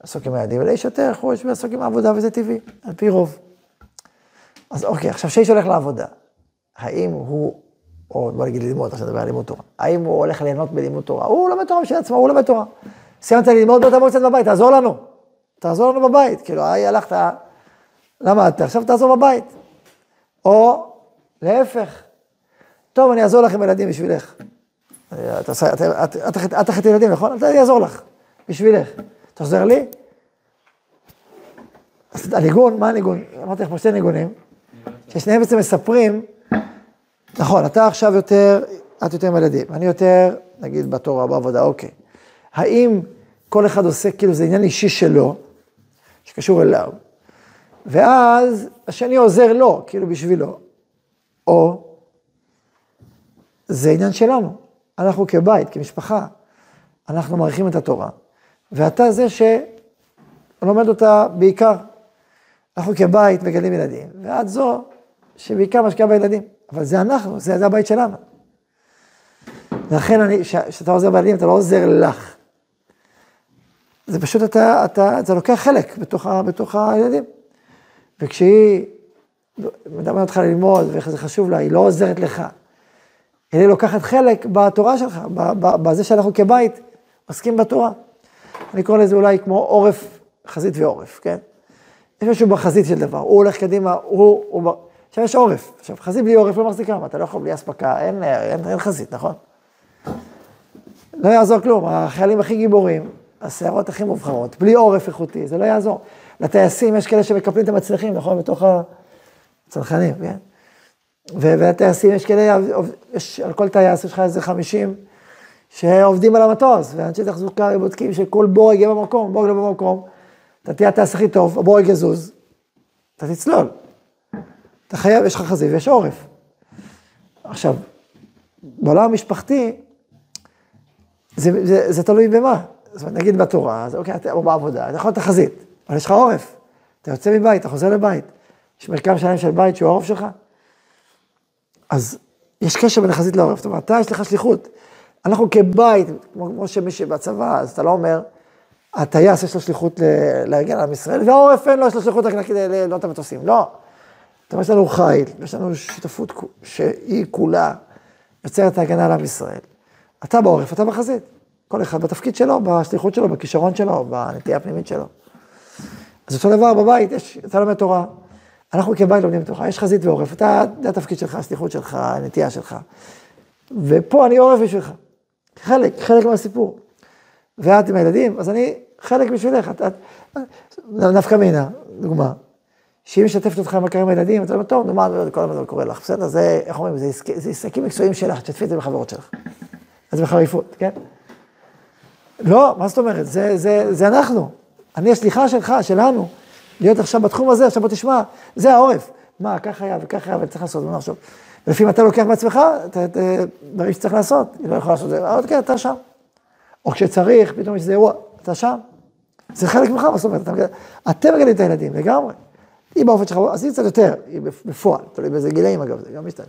[0.00, 3.38] לעסוק עם הילדים, ולאיש יותר חוש ולעסוק עם העבודה, וזה טבעי, על פי רוב.
[4.70, 6.06] אז אוקיי, עכשיו שאיש הולך לעבודה,
[6.76, 7.60] האם הוא
[8.10, 9.60] או בוא נגיד ללמוד, עכשיו נדבר על לימוד תורה.
[9.78, 11.26] האם הוא הולך ליהנות בלימוד תורה?
[11.26, 12.64] הוא לומד תורה בשביל עצמו, הוא לומד תורה.
[13.22, 14.94] סיימת ללמוד, בוא תבוא קצת בבית, תעזור לנו.
[15.60, 16.40] תעזור לנו בבית.
[16.40, 16.88] כאילו, היי,
[18.20, 19.44] הלכת, למדת, עכשיו תעזור בבית.
[20.44, 20.92] או
[21.42, 22.02] להפך,
[22.92, 24.34] טוב, אני אעזור לך עם ילדים בשבילך.
[26.60, 27.32] את אחת ילדים, נכון?
[27.42, 28.02] אני אעזור לך,
[28.48, 28.88] בשבילך.
[29.34, 29.86] אתה עוזר לי?
[32.12, 33.24] אז הניגון, מה הניגון?
[33.42, 34.32] אמרתי לך פה שתי ניגונים,
[35.08, 36.22] ששניהם בעצם מספרים
[37.38, 38.64] נכון, אתה עכשיו יותר,
[39.06, 41.90] את יותר עם הילדים, אני יותר, נגיד, בתורה, בעבודה, אוקיי.
[42.54, 43.00] האם
[43.48, 45.36] כל אחד עושה, כאילו, זה עניין אישי שלו,
[46.24, 46.88] שקשור אליו,
[47.86, 50.58] ואז השני עוזר לו, כאילו, בשבילו,
[51.46, 51.84] או
[53.68, 54.56] זה עניין שלנו,
[54.98, 56.26] אנחנו כבית, כמשפחה,
[57.08, 58.08] אנחנו מעריכים את התורה,
[58.72, 61.76] ואתה זה שלומד אותה בעיקר.
[62.76, 64.84] אנחנו כבית מגדלים ילדים, ואת זו
[65.36, 66.42] שבעיקר משקיעה בילדים.
[66.72, 68.16] אבל זה אנחנו, זה, זה הבית שלנו.
[69.90, 72.34] לכן כשאתה עוזר בילדים, אתה לא עוזר לך.
[74.06, 77.24] זה פשוט אתה, אתה, אתה לוקח חלק בתוך, בתוך הילדים.
[78.20, 78.84] וכשהיא
[79.86, 82.42] מדברת אותך ללמוד, ואיך זה חשוב לה, היא לא עוזרת לך.
[83.52, 85.20] היא לוקחת חלק בתורה שלך,
[85.58, 86.80] בזה שאנחנו כבית
[87.28, 87.90] עוסקים בתורה.
[88.74, 91.36] אני קורא לזה אולי כמו עורף, חזית ועורף, כן?
[92.22, 94.72] יש משהו בחזית של דבר, הוא הולך קדימה, הוא, הוא,
[95.08, 95.72] עכשיו יש עורף.
[95.78, 99.14] עכשיו, חזית בלי עורף לא מחזיקה, אתה לא יכול בלי אספקה, אין, אין, אין חזית,
[99.14, 99.32] נכון?
[101.14, 106.00] לא יעזור כלום, החיילים הכי גיבורים, הסערות הכי מובחרות, בלי עורף איכותי, זה לא יעזור.
[106.40, 108.38] לטייסים יש כאלה שמקפלים את המצליחים, נכון?
[108.38, 108.62] בתוך
[109.66, 110.36] הצנחנים, כן?
[111.34, 112.58] והטייסים יש כאלה,
[113.12, 114.94] יש, על כל טייס יש לך איזה 50
[115.68, 120.04] שעובדים על המטוס, ואנשי תחזוקה בודקים שכל בורג יהיה במקום, בורג לא במקום,
[120.62, 122.32] אתה תהיה הטייס הכי טוב, הבורג יזוז,
[123.16, 123.70] אתה תצלול.
[124.88, 126.26] אתה חייב, יש לך חזית ויש עורף.
[127.44, 127.74] עכשיו,
[128.62, 129.76] בעולם המשפחתי,
[131.36, 132.64] זה, זה, זה תלוי במה.
[132.92, 136.10] זאת אומרת, נגיד בתורה, אז אוקיי, או בעבודה, אתה יכול להיות החזית, אבל יש לך
[136.10, 136.56] עורף.
[137.02, 138.24] אתה יוצא מבית, אתה חוזר לבית.
[138.80, 140.26] יש מרקם שלם של בית שהוא העורף שלך.
[141.90, 142.18] אז
[142.60, 143.56] יש קשר בין החזית לעורף.
[143.56, 144.68] זאת אומרת, אתה, יש לך שליחות.
[145.26, 148.22] אנחנו כבית, כמו, כמו שמי שבצבא, אז אתה לא אומר,
[148.94, 150.00] הטייס יש לו שליחות
[150.46, 153.46] להגן על עם ישראל, והעורף אין לו, יש לו שליחות רק לבנות את המטוסים.
[153.46, 153.68] לא.
[154.42, 157.74] זאת אומרת, יש לנו חיל, יש לנו שותפות שהיא כולה
[158.44, 159.60] יוצרת ההגנה על עם ישראל.
[160.24, 161.22] אתה בעורף, אתה בחזית.
[161.68, 165.06] כל אחד בתפקיד שלו, בשליחות שלו, בכישרון שלו, בנטייה הפנימית שלו.
[166.28, 168.04] אז אותו דבר בבית, יש, אתה לומד תורה.
[168.74, 172.76] אנחנו כבית לומדים תורה, יש חזית ועורף, אתה, זה התפקיד שלך, השליחות שלך, הנטייה שלך.
[173.84, 174.92] ופה אני עורף בשבילך.
[175.62, 176.78] חלק, חלק מהסיפור.
[177.58, 179.70] ואת עם הילדים, אז אני חלק בשבילך.
[179.70, 179.92] את, את,
[180.88, 181.68] נפקא מינה,
[182.00, 182.32] דוגמה.
[183.04, 186.28] שהיא משתפת אותך עם הילדים, אתה אומר, טוב, נו מה, כל הזמן קורה לך, בסדר?
[186.28, 189.30] זה, איך אומרים, זה זה עסקים מקצועיים שלך, תשתפי את זה בחברות שלך.
[190.12, 190.90] אז בחריפות, כן?
[192.40, 193.26] לא, מה זאת אומרת?
[193.26, 194.50] זה, זה, זה אנחנו.
[194.98, 196.28] אני השליחה שלך, שלנו.
[196.80, 198.22] להיות עכשיו בתחום הזה, עכשיו בוא תשמע,
[198.56, 199.10] זה העורף.
[199.40, 201.14] מה, ככה היה וככה היה, וצריך לעשות, מה עכשיו?
[201.66, 202.60] ולפעמים אתה לוקח בעצמך,
[203.74, 205.94] דברים שצריך לעשות, היא לא יכולה לעשות את זה, אבל כן, אתה שם.
[206.84, 208.78] או כשצריך, פתאום יש איזה אירוע, אתה שם.
[209.54, 210.70] זה חלק ממך, מה זאת אומרת?
[211.10, 212.34] אתם מגדלים את הילדים, לגמרי.
[212.94, 216.26] היא באופן שלך, אז היא קצת יותר, היא בפועל, תלוי באיזה גילאים אגב, זה גם
[216.26, 216.46] משתנה.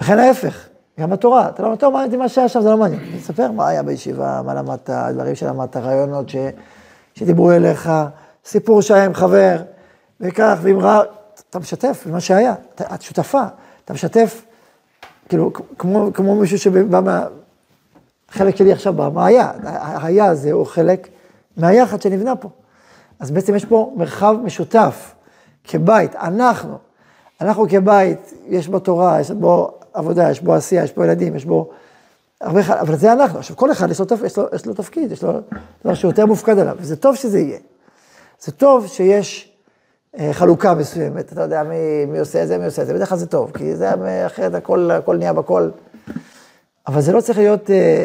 [0.00, 0.68] וכן ההפך,
[1.00, 3.00] גם בתורה, אתה לא אומר, טוב, מה שהיה שם, זה לא מעניין.
[3.18, 6.36] תספר מה היה בישיבה, מה למדת, דברים שלמדת, רעיונות ש,
[7.14, 7.90] שדיברו אליך,
[8.44, 9.56] סיפור שהיה עם חבר,
[10.20, 11.02] וכך, ואם רע,
[11.50, 13.42] אתה משתף במה שהיה, אתה, את שותפה,
[13.84, 14.42] אתה משתף,
[15.28, 17.26] כאילו, כמו, כמו מישהו שבא מה...
[18.30, 19.52] חלק שלי עכשיו בא, מה היה?
[20.02, 21.08] היה הזה הוא חלק
[21.56, 22.48] מהיחד שנבנה פה.
[23.20, 25.14] אז בעצם יש פה מרחב משותף,
[25.64, 26.78] כבית, אנחנו,
[27.40, 31.44] אנחנו כבית, יש בו תורה, יש בו עבודה, יש בו עשייה, יש בו ילדים, יש
[31.44, 31.70] בו
[32.40, 33.38] הרבה, אבל זה אנחנו.
[33.38, 35.32] עכשיו, כל אחד יש לו, יש לו, יש לו תפקיד, יש לו
[35.84, 37.58] דבר שהוא יותר מופקד עליו, וזה טוב שזה יהיה.
[38.40, 39.52] זה טוב שיש
[40.18, 43.08] אה, חלוקה מסוימת, אתה יודע מי, מי עושה את זה, מי עושה את זה, בדרך
[43.08, 43.90] כלל זה טוב, כי זה
[44.26, 45.70] אחרת הכל, הכל נהיה בכל.
[46.86, 48.04] אבל זה לא צריך להיות אה,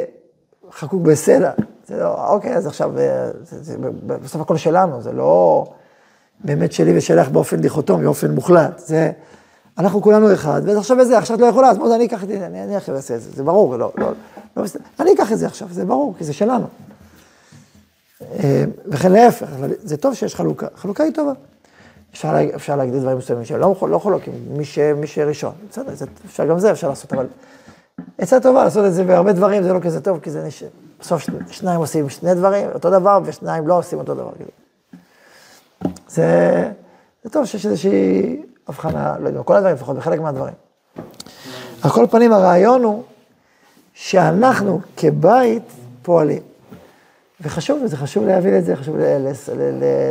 [0.72, 1.52] חקוק בסלע.
[1.88, 5.66] זה לא, אוקיי, אז עכשיו, אה, זה, זה, בסוף הכל שלנו, זה לא
[6.44, 8.80] באמת שלי ושלך באופן דיכוטומי, באופן מוחלט.
[8.80, 9.12] זה,
[9.82, 12.46] אנחנו כולנו אחד, ועכשיו וזה, עכשיו את לא יכולה, אז בואו אני אקח את זה,
[12.46, 14.12] אני, עכשיו אעשה את זה, זה ברור, לא, לא,
[14.58, 14.64] לא,
[15.00, 16.66] אני אקח את זה עכשיו, זה ברור, כי זה שלנו.
[18.22, 19.48] אה, וכן להפך,
[19.84, 21.32] זה טוב שיש חלוקה, חלוקה היא טובה.
[22.14, 25.94] אפשר, לה, אפשר להגדיר דברים מסוימים שלא לא חולקים, מי, ש, מי שראשון, בסדר,
[26.26, 27.28] אפשר גם זה אפשר לעשות, אבל
[28.18, 30.64] עצה טובה לעשות את זה בהרבה דברים, זה לא כזה טוב, כי זה נש...
[31.00, 34.30] בסוף שני- שניים עושים שני דברים, אותו דבר, ושניים לא עושים אותו דבר.
[36.10, 36.70] זה,
[37.24, 40.54] זה טוב שיש איזושהי הבחנה, לא יודע, בכל הדברים, לפחות בחלק מהדברים.
[41.82, 43.04] על כל פנים, הרעיון הוא
[43.94, 45.64] שאנחנו כבית
[46.02, 46.42] פועלים.
[47.42, 48.96] וחשוב, זה חשוב להבין את זה, חשוב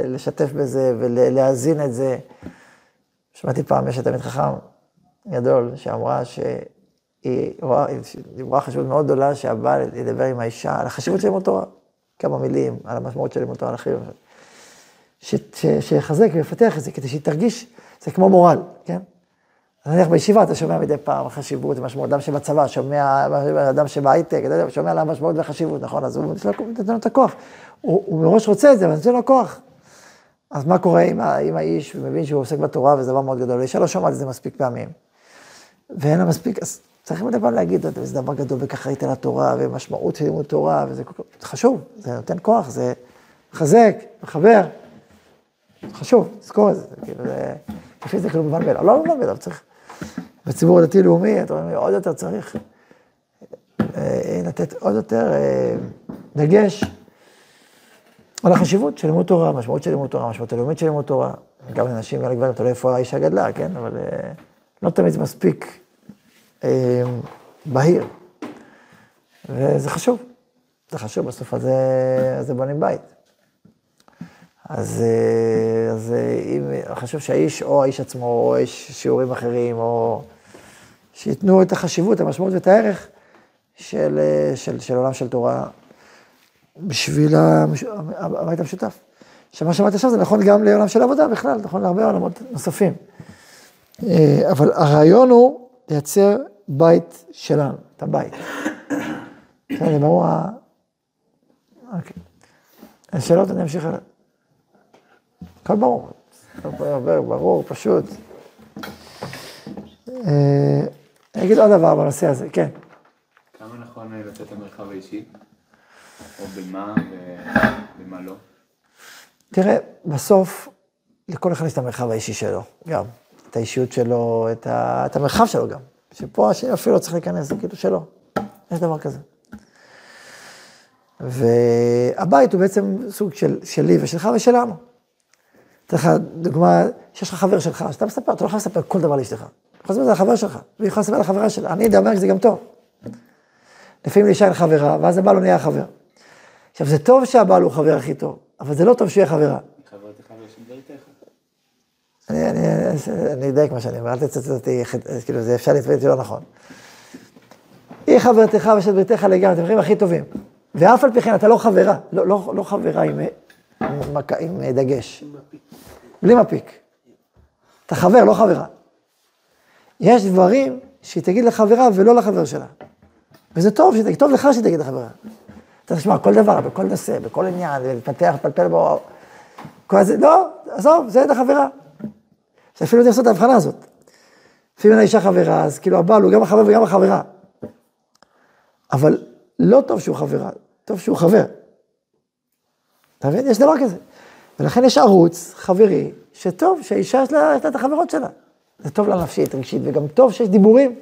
[0.04, 2.18] לשתף בזה ולהאזין את זה.
[3.32, 4.52] שמעתי פעם, יש תלמיד חכם
[5.28, 8.00] גדול שאמרה שהיא רואה, היא
[8.36, 11.64] דיברה חשיבות מאוד גדולה שהבעל ידבר עם האישה על החשיבות של לימוד תורה.
[12.18, 14.02] כמה מילים, על המשמעות של לימוד תורה, על החיוב.
[15.80, 17.66] שיחזק ויפתח את זה, כדי שהיא תרגיש,
[18.04, 18.98] זה כמו מורל, כן?
[19.86, 23.26] נניח בישיבה אתה שומע מדי פעם חשיבות ומשמעות, אדם שבצבא שומע,
[23.70, 26.04] אדם שבהייטק, שומע על המשמעות והחשיבות, נכון?
[26.04, 26.48] אז הוא נותן
[26.92, 27.34] לו- את הכוח.
[27.80, 29.60] הוא, הוא מראש רוצה את זה, אבל נותן לו כוח.
[30.50, 33.78] אז מה קורה ה- אם האיש מבין שהוא עוסק בתורה וזה דבר מאוד גדול, האישה
[33.78, 34.88] לא שומעת את זה מספיק פעמים.
[35.98, 39.02] ואין לה מספיק, אז צריך מדי פעם להגיד, "אתה יודע, זה דבר גדול וככה היית
[39.02, 41.02] לתורה, ומשמעות של לימוד תורה, וזה
[41.42, 42.92] חשוב, זה נותן כוח, זה
[43.54, 44.62] מחזק, מחבר.
[45.92, 47.54] חשוב, תזכור את זה כאילו, זה,
[48.04, 49.62] לפי זה כאילו מובן מאליו, לא מובן מאליו, צריך,
[50.46, 52.56] בציבור הדתי-לאומי, אתה אומר, עוד יותר צריך
[53.96, 55.76] אה, לתת עוד יותר אה,
[56.36, 56.84] דגש
[58.42, 61.32] על החשיבות של לימוד תורה, המשמעות של לימוד תורה, המשמעות הלאומית של לימוד תורה,
[61.72, 64.32] גם לנשים וגם לגברים, תלוי איפה האישה גדלה, כן, אבל אה,
[64.82, 65.80] לא תמיד זה מספיק
[66.64, 67.02] אה,
[67.66, 68.04] בהיר,
[69.48, 70.18] וזה חשוב,
[70.90, 71.74] זה חשוב, בסוף הזה,
[72.40, 73.19] זה בונים בית.
[74.70, 80.22] אז, אה, אז אה, אם, חשוב שהאיש, או האיש עצמו, או יש שיעורים אחרים, או
[81.12, 83.08] שייתנו את החשיבות, המשמעות ואת הערך
[83.76, 85.66] של, אה, של, של עולם של תורה
[86.76, 87.34] בשביל
[88.16, 88.98] הבית המשותף.
[89.52, 92.92] שמה שאמרתי עכשיו זה נכון גם לעולם של עבודה בכלל, נכון להרבה עולמות נוספים.
[94.50, 96.36] אבל הרעיון הוא לייצר
[96.68, 98.32] בית שלנו, את הבית.
[99.72, 100.48] בסדר, ברור ה...
[101.96, 102.22] אוקיי.
[103.12, 104.09] אין שאלות, אני אמשיך הלאה.
[105.62, 106.10] הכל ברור.
[106.58, 108.04] הכל ברור, פשוט.
[110.08, 110.80] אה,
[111.34, 112.68] אני אגיד עוד דבר בנושא הזה, כן.
[113.58, 115.24] כמה נכון אה, לתת למרחב האישי?
[116.40, 116.94] או במה
[117.98, 118.34] ובמה לא?
[119.52, 120.68] תראה, בסוף,
[121.28, 123.04] לכל אחד יש את המרחב האישי שלו, גם.
[123.50, 125.80] את האישיות שלו, את, ה, את המרחב שלו גם.
[126.14, 128.04] שפה השני אפילו לא צריך להיכנס, זה כאילו שלו.
[128.70, 129.18] יש דבר כזה.
[131.20, 134.89] והבית הוא בעצם סוג של שלי ושלך ושלנו.
[135.90, 139.16] אתן לך דוגמה, שיש לך חבר שלך, שאתה מספר, אתה לא יכול לספר כל דבר
[139.16, 139.36] לאשתך.
[139.36, 141.72] אתה יכול לספר את לחבר שלך, והיא יכולה לספר לחברה שלה.
[141.72, 142.58] אני אומר שזה גם טוב.
[144.06, 145.84] לפעמים לאישה אין חברה, ואז הבעל הוא נהיה חבר.
[146.72, 149.58] עכשיו, זה טוב שהבעל הוא חבר הכי טוב, אבל זה לא טוב שיהיה חברה.
[149.90, 151.02] חברתך ושמדלתך.
[152.30, 154.82] אני, אני, אני אדייק מה שאני אומר, אל תצטט אותי,
[155.24, 156.42] כאילו, זה אפשר להתפלל לא נכון.
[158.06, 160.24] היא חברתך ושל בריתך לגמרי, אתם חברים הכי טובים.
[160.74, 163.20] ואף על פי כן, אתה לא חברה, לא, לא, לא חברה עם,
[164.16, 165.24] עם, עם דגש.
[166.22, 166.72] בלי מפיק.
[167.86, 168.64] אתה חבר, לא חברה.
[170.00, 172.66] יש דברים שהיא תגיד לחברה ולא לחבר שלה.
[173.56, 175.08] וזה טוב, שתגיד, טוב לך שהיא תגיד לחברה.
[175.84, 179.00] אתה תשמע, כל דבר, בכל נושא, בכל עניין, להתפתח, לפלפל בו,
[179.86, 181.68] כל זה, לא, עזוב, זה לחברה.
[182.74, 183.74] שאפילו לעשות את ההבחנה הזאת.
[184.78, 187.22] לפעמים אין האישה חברה, אז כאילו הבעל הוא גם החבר וגם החברה.
[188.92, 189.18] אבל
[189.58, 190.50] לא טוב שהוא חברה,
[190.84, 191.44] טוב שהוא חבר.
[193.20, 193.46] אתה מבין?
[193.46, 193.96] יש דבר כזה.
[194.60, 198.28] ולכן יש ערוץ חברי, שטוב שהאישה יש לה יש לה את החברות שלה.
[198.78, 200.94] זה טוב לה נפשית, רגשית, וגם טוב שיש דיבורים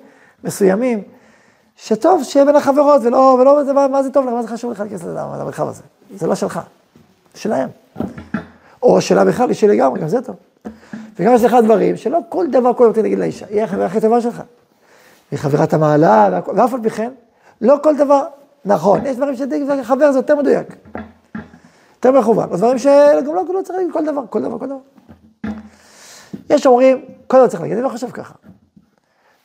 [0.44, 1.02] מסוימים,
[1.76, 4.72] שטוב שיהיה בין החברות, ולא, ולא, זה, מה, מה זה טוב לך, מה זה חשוב
[4.72, 5.82] לך להיכנס למרחב הזה?
[6.16, 6.60] זה לא שלך,
[7.34, 7.68] שלהם.
[8.82, 10.36] או שלה בכלל, היא שלי לגמרי, גם זה טוב.
[11.18, 14.20] וגם יש לך דברים שלא כל דבר כל דבר תגיד לאישה, היא החברה הכי טובה
[14.20, 14.42] שלך.
[15.30, 17.10] היא חברת המעלה, ואף על פי כן,
[17.60, 18.22] לא כל דבר,
[18.64, 20.76] נכון, יש דברים שתגיד חבר זה יותר מדויק.
[21.98, 24.78] יותר מכוון, דברים שגם לא, לא צריך להגיד כל דבר, כל דבר, כל דבר.
[26.50, 28.34] יש אומרים, כל דבר צריך להגיד, אני לא חושב ככה.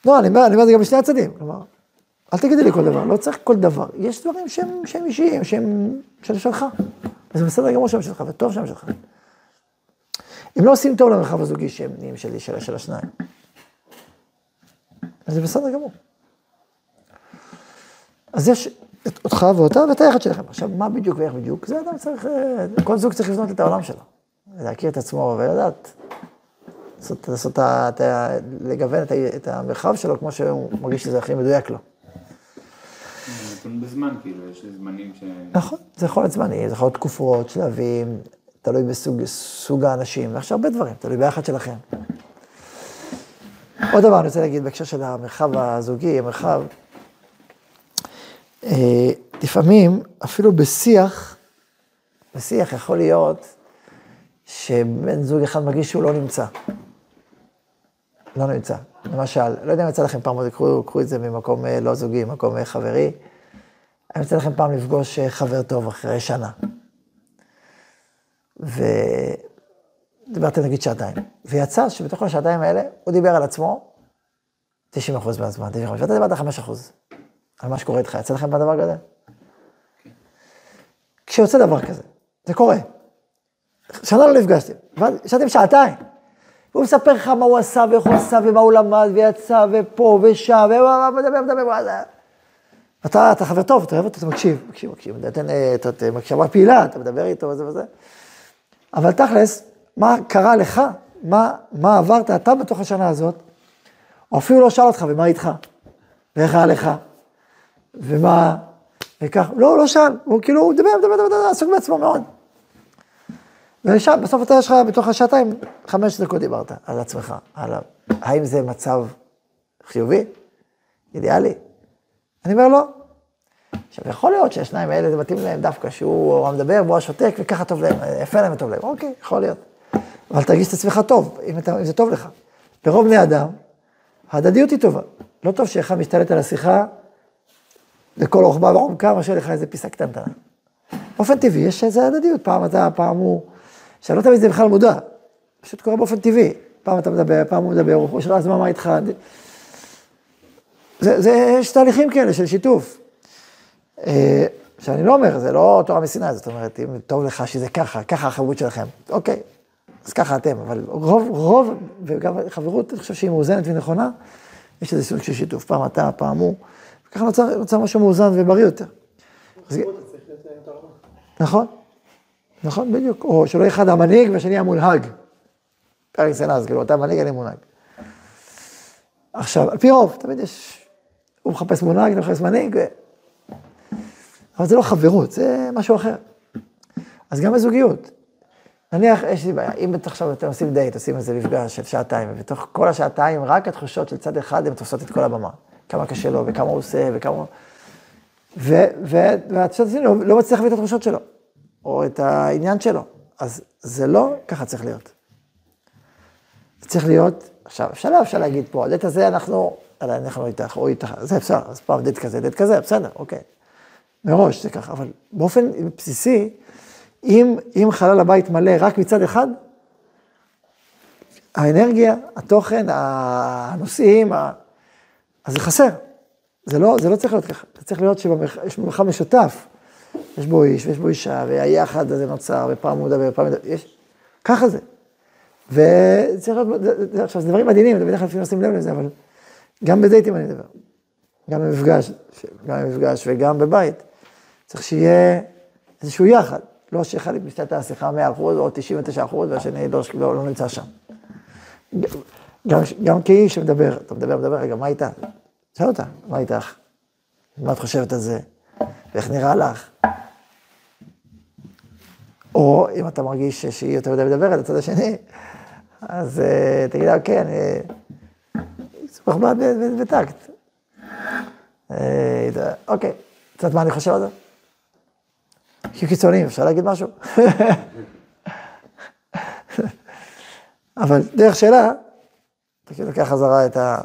[0.05, 1.61] לא, אני אומר, אני אומר את זה גם בשני הצדדים, כלומר,
[2.33, 3.87] אל תגידי לי כל דבר, לא צריך כל דבר.
[3.97, 6.65] יש דברים שהם, שהם אישיים, שהם של שלך.
[7.35, 8.85] וזה בסדר גמור שהם שלך, וטוב שהם שלך.
[10.59, 13.05] אם לא עושים טוב למרחב הזוגי שהם נהיים שלי, של, של השניים.
[15.27, 15.91] אז זה בסדר גמור.
[18.33, 18.69] אז יש
[19.25, 20.41] אותך ואותה ואת היחד שלכם.
[20.47, 21.65] עכשיו, מה בדיוק ואיך בדיוק?
[21.67, 23.99] זה אדם צריך, אה, כל זוג צריך לבנות את העולם שלו.
[24.57, 25.91] להכיר את עצמו ולדעת,
[26.99, 28.27] לעשות, לעשות, את ה-
[28.61, 31.77] לגוון את, את המרחב שלו כמו שהוא מרגיש שזה הכי מדויק לו.
[33.59, 35.23] נתון בזמן, כאילו, יש זמנים ש...
[35.53, 38.17] נכון, זה יכול להיות זמני, זה יכול להיות תקופות, שלבים,
[38.61, 41.75] תלוי בסוג סוג האנשים, ויש הרבה דברים, תלוי ביחד שלכם.
[43.93, 46.61] עוד דבר אני רוצה להגיד בהקשר של המרחב הזוגי, המרחב,
[49.43, 51.37] לפעמים אפילו בשיח,
[52.35, 53.55] בשיח יכול להיות
[54.45, 56.45] שבן זוג אחד מרגיש שהוא לא נמצא.
[58.35, 58.75] לא נמצא.
[59.05, 62.57] למשל, לא יודע אם יצא לכם פעם, קחו, את זה ממקום אה, לא זוגי, מקום
[62.57, 63.11] אה, חברי.
[64.15, 66.51] אני יצא לכם פעם לפגוש אה, חבר טוב אחרי שנה.
[70.29, 71.15] ודיברתם נגיד שעתיים.
[71.45, 73.93] ויצא שבתוך השעתיים האלה, הוא דיבר על עצמו
[74.89, 76.91] 90 אחוז מהזמן, 95, ואתה דיברת 5 אחוז.
[77.63, 78.17] על מה שקורה איתך.
[78.19, 78.95] יצא לכם פעם דבר כזה?
[81.27, 82.01] כשיוצא דבר כזה,
[82.45, 82.77] זה קורה.
[84.03, 85.93] שנה לא נפגשתם, ואז ישבתם שעתיים.
[86.73, 90.65] והוא מספר לך מה הוא עשה ואיך הוא עשה ומה הוא למד ויצא ופה ושם
[90.65, 92.01] ומדבר, מדבר, מדבר.
[93.05, 96.47] אתה, אתה חבר טוב, אתה אוהב אותו, אתה מקשיב, מקשיב, מקשיב, אתה נותן, אה, מקשבה
[96.47, 97.83] פעילה, אתה מדבר איתו וזה וזה.
[98.93, 99.63] אבל תכלס,
[99.97, 100.81] מה קרה לך?
[101.23, 103.35] מה, מה עברת אתה בתוך השנה הזאת?
[104.29, 105.49] הוא אפילו לא שאל אותך, ומה איתך?
[106.35, 106.89] ואיך היה לך?
[107.93, 108.55] ומה,
[109.21, 112.21] וכך, לא, לא שאל, הוא כאילו, הוא מדבר, מדבר, מדבר, מדבר, עסוק בעצמו מאוד.
[113.85, 115.53] ושם, בסוף אתה יש לך, בתוך השעתיים,
[115.87, 117.73] חמש דקות דיברת על עצמך, על.
[118.21, 119.05] האם זה מצב
[119.87, 120.25] חיובי?
[121.15, 121.53] אידיאלי?
[122.45, 122.87] אני אומר לא.
[123.89, 127.81] עכשיו, יכול להיות שהשניים האלה, זה מתאים להם דווקא, שהוא המדבר והוא השותק, וככה טוב
[127.81, 129.57] להם, יפה להם וטוב להם, אוקיי, יכול להיות.
[130.31, 132.27] אבל תרגיש את עצמך טוב, אם, אתה, אם זה טוב לך.
[132.85, 133.47] לרוב בני אדם,
[134.31, 135.01] ההדדיות היא טובה.
[135.43, 136.85] לא טוב שאחד משתלט על השיחה
[138.17, 140.23] לכל רוחבה ועומקה, מאשר לך איזה פיסה קטנטנה.
[141.17, 143.41] באופן טבעי יש איזה הדדיות, פעם אתה, פעם הוא,
[144.01, 144.93] שלא תמיד זה בכלל מודע,
[145.61, 146.53] פשוט קורה באופן טבעי.
[146.83, 148.89] פעם אתה מדבר, פעם הוא מדבר, הוא שואל אז מה, מה איתך?
[150.99, 152.97] זה, זה, יש תהליכים כאלה של שיתוף.
[154.07, 154.45] אה,
[154.79, 158.27] שאני לא אומר, זה לא תורה מסיני, זאת אומרת, אם טוב לך שזה ככה, ככה
[158.27, 159.39] החברות שלכם, אוקיי,
[160.05, 161.73] אז ככה אתם, אבל רוב, רוב,
[162.05, 164.09] וגם חברות, אני חושב שהיא מאוזנת ונכונה,
[164.81, 166.55] יש איזה סוג של שיתוף, פעם אתה, פעם הוא,
[167.13, 168.85] וככה נוצר, נוצר משהו מאוזן ובריא יותר.
[169.69, 169.77] אז-
[171.39, 171.67] נכון,
[172.63, 175.05] נכון, בדיוק, או שלא אחד המנהיג והשני המונהג.
[176.11, 177.55] פר אקסלנס, כאילו, אתה מנהיג, אני מונהג.
[179.33, 180.85] עכשיו, על פי רוב, תמיד יש,
[181.43, 182.85] הוא מחפש מונהג, אני מחפש מנהיג, ו...
[184.57, 186.15] אבל זה לא חברות, זה משהו אחר.
[187.31, 188.09] אז גם בזוגיות.
[188.93, 192.29] נניח, יש לי בעיה, אם את עכשיו אתם עושים דייט, עושים איזה מפגש של שעתיים,
[192.31, 195.49] ובתוך כל השעתיים רק התחושות של צד אחד הן תופסות את כל הבמה.
[195.89, 197.43] כמה קשה לו, וכמה הוא עושה, וכמה...
[198.57, 201.19] והצד השני לא, לא מצליח להביא את התחושות שלו,
[201.85, 203.03] או את העניין שלו.
[203.39, 205.11] אז זה לא ככה צריך להיות.
[206.81, 210.87] זה צריך להיות, עכשיו, אפשר, אפשר להגיד פה, הדייט הזה אנחנו, אלא אנחנו איתך, או
[210.87, 213.39] איתך, זה אפשר, אז פעם דייט כזה, דייט כזה, בסדר, אוקיי.
[214.25, 215.65] מראש זה ככה, אבל באופן
[215.97, 216.49] בסיסי,
[217.23, 219.47] אם, אם חלל הבית מלא רק מצד אחד,
[221.55, 224.33] האנרגיה, התוכן, הנושאים.
[225.45, 225.89] אז זה חסר.
[226.65, 229.67] זה לא, זה לא צריך להיות ככה, זה צריך להיות שיש מרחב משותף.
[230.37, 233.97] יש בו איש ויש בו אישה, והיחד הזה נוצר, ופעם הוא מדבר, הוא מדבר, יש...
[234.43, 234.79] ככה זה.
[235.71, 236.81] וצריך להיות,
[237.23, 239.09] עכשיו, זה דברים מדהימים, בדרך כלל לפעמים נשים לב לזה, אבל
[239.83, 240.63] גם בדייטים אני מדבר.
[241.49, 242.11] גם במפגש,
[242.67, 244.03] גם במפגש וגם בבית.
[244.65, 245.41] צריך שיהיה
[246.01, 246.59] איזשהו יחד.
[246.91, 250.83] לא שאחד משתת השיחה 100% או 99% והשני לא, לא, לא נמצא שם.
[252.67, 255.09] גם, גם כאיש שמדבר, אתה מדבר, מדבר, רגע, מה איתה?
[255.77, 256.75] שאל אותה, מה איתך?
[257.57, 258.39] מה את חושבת על זה?
[259.13, 259.89] ואיך נראה לך?
[262.55, 265.17] או אם אתה מרגיש שהיא יותר מדי מדברת לצד השני,
[266.01, 267.47] אז uh, תגיד לה, כן,
[269.07, 269.53] סמך בה
[270.01, 270.49] בטקט.
[272.87, 273.11] אוקיי,
[273.55, 274.27] את יודעת מה אני חושב על זה?
[275.93, 277.07] שיהיו קיצוניים, אפשר להגיד משהו?
[280.97, 281.91] אבל דרך שאלה,
[282.93, 283.97] כאילו לוקח חזרה את ה...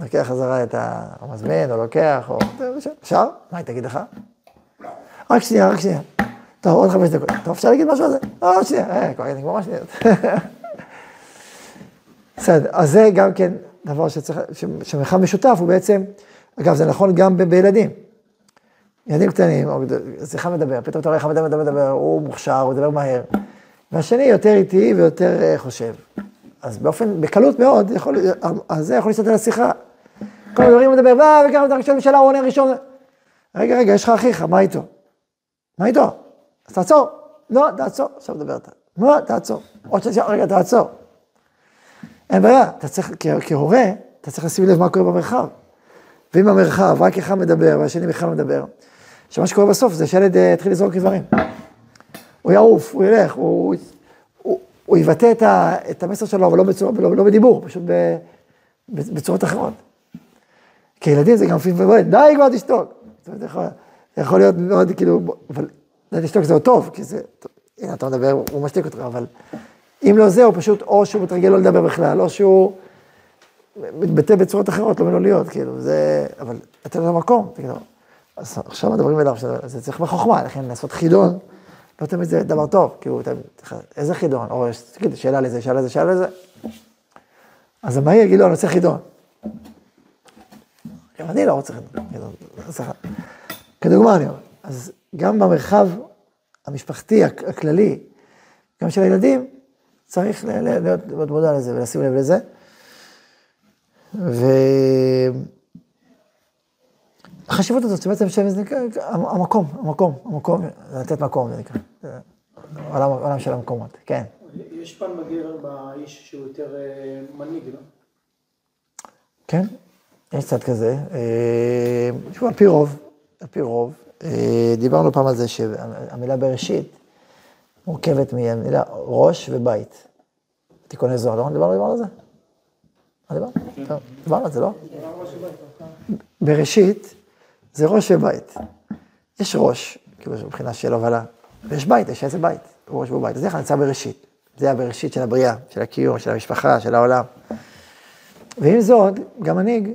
[0.00, 2.38] לוקח חזרה את המזמין, או לוקח, או...
[3.02, 3.28] אפשר?
[3.52, 3.98] מה היא תגיד לך?
[5.30, 6.00] רק שנייה, רק שנייה.
[6.60, 7.28] טוב, עוד חמש דקות.
[7.44, 8.18] טוב, אפשר להגיד משהו על זה?
[8.42, 8.90] לא, עוד שנייה.
[8.90, 10.04] אה, כבר נגמר השניות.
[12.36, 13.52] בסדר, אז זה גם כן
[13.86, 14.40] דבר שצריך,
[14.82, 16.02] שמרחב משותף הוא בעצם,
[16.60, 17.90] אגב, זה נכון גם בילדים.
[19.06, 19.80] ילדים קטנים, או
[20.30, 23.22] שיחה מדבר, פתאום אתה רואה איך מדבר, מדבר, מדבר, הוא מוכשר, הוא מדבר מהר.
[23.92, 25.92] והשני יותר איטי ויותר אה, חושב.
[26.62, 28.16] אז באופן, בקלות מאוד, יכול,
[28.68, 29.70] אז זה יכול להסתכל על השיחה.
[30.54, 32.76] כל הדברים מדבר, בא, וככה אתה ראשון משאלה, הוא עונה ראשון.
[33.54, 34.82] רגע, רגע, יש לך אחיך, מה איתו?
[35.78, 36.16] מה איתו?
[36.68, 37.08] אז תעצור.
[37.50, 38.08] לא, תעצור.
[38.16, 38.70] עכשיו מדבר אתה.
[38.98, 39.62] לא, תעצור.
[39.88, 40.90] עוד שנייה, רגע, תעצור.
[42.30, 43.84] אין בעיה, אתה צריך, כהורה,
[44.20, 45.46] אתה צריך לשים לב מה קורה במרחב.
[46.34, 48.64] ואם במרחב רק אחד מדבר והשני בכלל לא מדבר,
[49.30, 51.22] שמה שקורה בסוף זה שילד אה, יתחיל לזרוק איברים.
[52.42, 53.74] הוא יעוף, הוא ילך, הוא,
[54.88, 58.16] הוא, יבטא את, ה, את המסר שלו, אבל לא, בצור, לא, לא בדיבור, פשוט ב,
[58.88, 59.72] בצורות אחרות.
[61.00, 62.92] כי ילדים זה גם לפעמים, די כבר תשתוק.
[63.28, 63.64] אומרת, יכול,
[64.16, 65.20] יכול להיות מאוד כאילו,
[65.50, 65.68] אבל
[66.12, 67.20] די תשתוק זה עוד טוב, כי זה,
[67.80, 69.26] הנה אתה מדבר, הוא משתיק אותך, אבל
[70.02, 72.72] אם לא זה, הוא פשוט, או שהוא מתרגל לא לדבר בכלל, או שהוא
[73.98, 77.74] מתבטא בצורות אחרות, לא מילוליות, כאילו, זה, אבל אתה יודע מקום, כאילו.
[78.36, 79.34] אז עכשיו מדברים אליו,
[79.64, 81.38] זה צריך בחוכמה, לכן לעשות חידון,
[82.00, 83.20] לא תמיד זה דבר טוב, כאילו,
[83.96, 84.50] איזה חידון?
[84.50, 86.26] או תגיד, שאלה לזה, שאלה לזה, שאלה לזה.
[87.82, 88.98] אז המאי יגיד לו, אני רוצה חידון.
[91.20, 91.72] גם אני לא רוצה
[92.12, 92.32] חידון.
[93.80, 94.38] כדוגמה אני אומר.
[94.62, 95.88] אז גם במרחב
[96.66, 97.98] המשפחתי הכללי,
[98.82, 99.46] גם של הילדים,
[100.06, 102.38] צריך להיות מודע לזה ולשים לב לזה.
[104.14, 104.46] ו...
[107.48, 108.78] החשיבות הזאת, שבעצם שם זה נקרא,
[109.10, 111.80] המקום, המקום, המקום, לתת מקום, זה נקרא.
[112.92, 114.22] עולם, עולם של המקומות, כן.
[114.72, 117.78] יש פן בגבר באיש שהוא יותר אה, מנהיג, לא?
[119.46, 119.62] כן,
[120.32, 120.96] יש קצת כזה.
[122.30, 122.96] תשמעו, אה, על פי רוב,
[123.40, 123.92] על פי רוב,
[124.22, 126.96] אה, דיברנו פעם על זה שהמילה בראשית
[127.86, 130.08] מורכבת מהמילה ראש ובית.
[130.88, 132.04] תיקוני זוהר, לא דיברנו על זה?
[133.30, 133.52] מה דיברנו?
[134.24, 134.72] דיברנו על זה, לא?
[136.40, 137.14] בראשית,
[137.78, 138.54] זה ראש ובית.
[139.40, 141.22] יש ראש, כאילו מבחינה של הובלה,
[141.68, 143.36] ויש בית, יש איזה בית, ראש ובית.
[143.36, 144.26] אז איך נמצא בראשית?
[144.56, 147.24] זה הבראשית של הבריאה, של הקיום, של המשפחה, של העולם.
[148.58, 149.90] ועם זאת, גם מנהיג,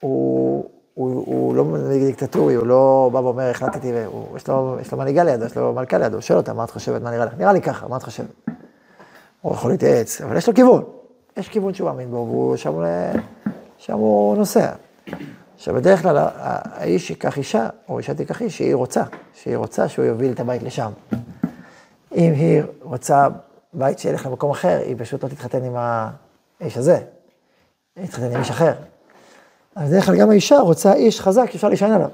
[0.00, 4.92] הוא, הוא, הוא לא מנהיג דיקטטורי, הוא לא בא ואומר, החלטתי, הוא, יש, לו, יש
[4.92, 7.24] לו מנהיגה לידו, יש לו מלכה לידו, הוא שואל אותה, מה את חושבת, מה נראה
[7.24, 7.32] לך?
[7.38, 8.48] נראה לי ככה, מה את חושבת?
[9.40, 10.82] הוא יכול להתייעץ, אבל יש לו כיוון.
[11.36, 14.72] יש כיוון שהוא מאמין בו, ושם הוא נוסע.
[15.62, 19.02] עכשיו, בדרך כלל האיש ייקח אישה, או אישה תיקח איש, שהיא רוצה,
[19.34, 20.92] שהיא רוצה שהוא יוביל את הבית לשם.
[22.14, 23.28] אם היא רוצה
[23.72, 26.98] בית שילך למקום אחר, היא פשוט לא תתחתן עם האיש הזה,
[27.96, 28.72] היא תתחתן עם איש אחר.
[29.76, 32.10] אז בדרך כלל גם האישה רוצה איש חזק שאפשר להישען עליו.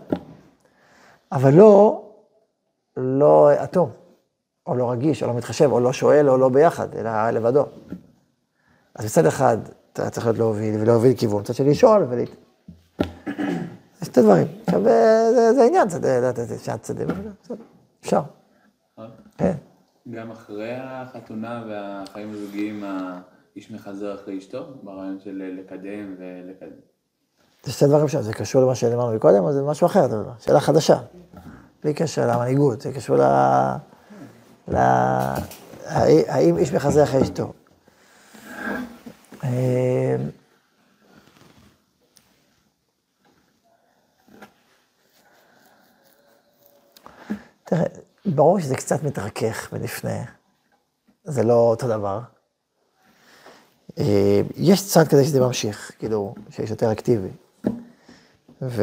[1.33, 2.03] אבל לא,
[2.97, 3.91] לא אטום,
[4.67, 7.65] או לא רגיש, או לא מתחשב, או לא שואל, או לא ביחד, אלא לבדו.
[8.95, 9.59] אז מצד אחד,
[9.93, 12.48] אתה צריך להיות להוביל, ולהוביל כיוון, מצד שני לשאול, ולהת...
[14.03, 14.47] יש את הדברים.
[14.67, 17.09] עכשיו, זה, זה העניין, זה שני הצדדים,
[18.01, 18.21] אפשר.
[19.39, 19.53] כן.
[20.11, 26.81] גם אחרי החתונה והחיים הזוגיים, האיש מחזר אחרי אשתו, ברעיון של לקדם ולקדם.
[27.65, 30.61] זה שתי דברים שם, זה קשור למה שאמרנו מקודם, או זה משהו אחר, זה שאלה
[30.61, 30.99] חדשה.
[31.85, 33.23] בלי קשר למנהיגות, זה קשור ל...
[34.69, 34.77] ל...
[36.29, 37.53] האם איש מחזה אחרי אשתו.
[47.69, 47.85] תראה,
[48.27, 50.21] ברור שזה קצת מתרכך מלפני,
[51.25, 52.21] זה לא אותו דבר.
[53.99, 57.29] אה, יש צד כזה שזה ממשיך, כאילו, שיש יותר אקטיבי.
[58.63, 58.83] ו...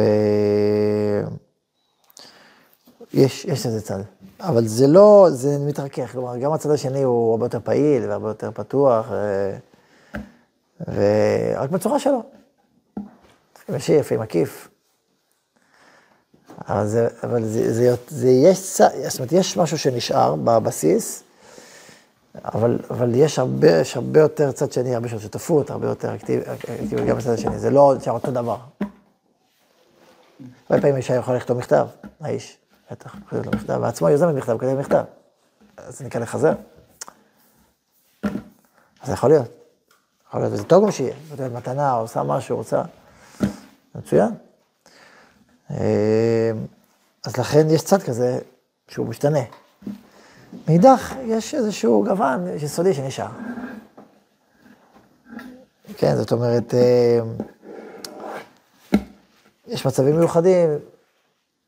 [3.14, 4.00] יש, איזה צד.
[4.40, 8.52] אבל זה לא, זה מתרכך, כלומר, גם הצד השני הוא הרבה יותר פעיל והרבה יותר
[8.52, 9.56] פתוח, ו...
[10.80, 12.24] ורק בצורה שלו.
[13.70, 14.70] ישיר, לפעמים עקיף.
[16.70, 21.24] אבל זה, אבל זה, זה, זה יש, זאת אומרת, יש משהו שנשאר בבסיס,
[22.46, 26.44] אבל, אבל יש הרבה, יש הרבה יותר צד שני, הרבה יותר שותפות, הרבה יותר אקטיבי,
[27.08, 28.58] גם בצד השני, זה לא נשאר אותו דבר.
[30.70, 31.88] הרבה פעמים אישה יכולה לכתוב מכתב,
[32.22, 32.58] האיש,
[32.92, 35.04] בטח, כותב לו מכתב, יוזם את מכתב, כותב מכתב.
[35.78, 36.54] אז זה נקרא לחזר.
[38.24, 39.48] אז זה יכול להיות.
[40.28, 42.82] יכול להיות, וזה טוב גם שיהיה, נותנת מתנה, עושה משהו, רוצה,
[43.96, 44.30] מצוין.
[45.72, 46.52] אה,
[47.26, 48.40] אז לכן יש צד כזה
[48.88, 49.40] שהוא משתנה.
[50.68, 53.30] מאידך, יש איזשהו גוון יסודי שנשאר.
[55.98, 57.20] כן, זאת אומרת, אה,
[59.68, 60.70] יש מצבים מיוחדים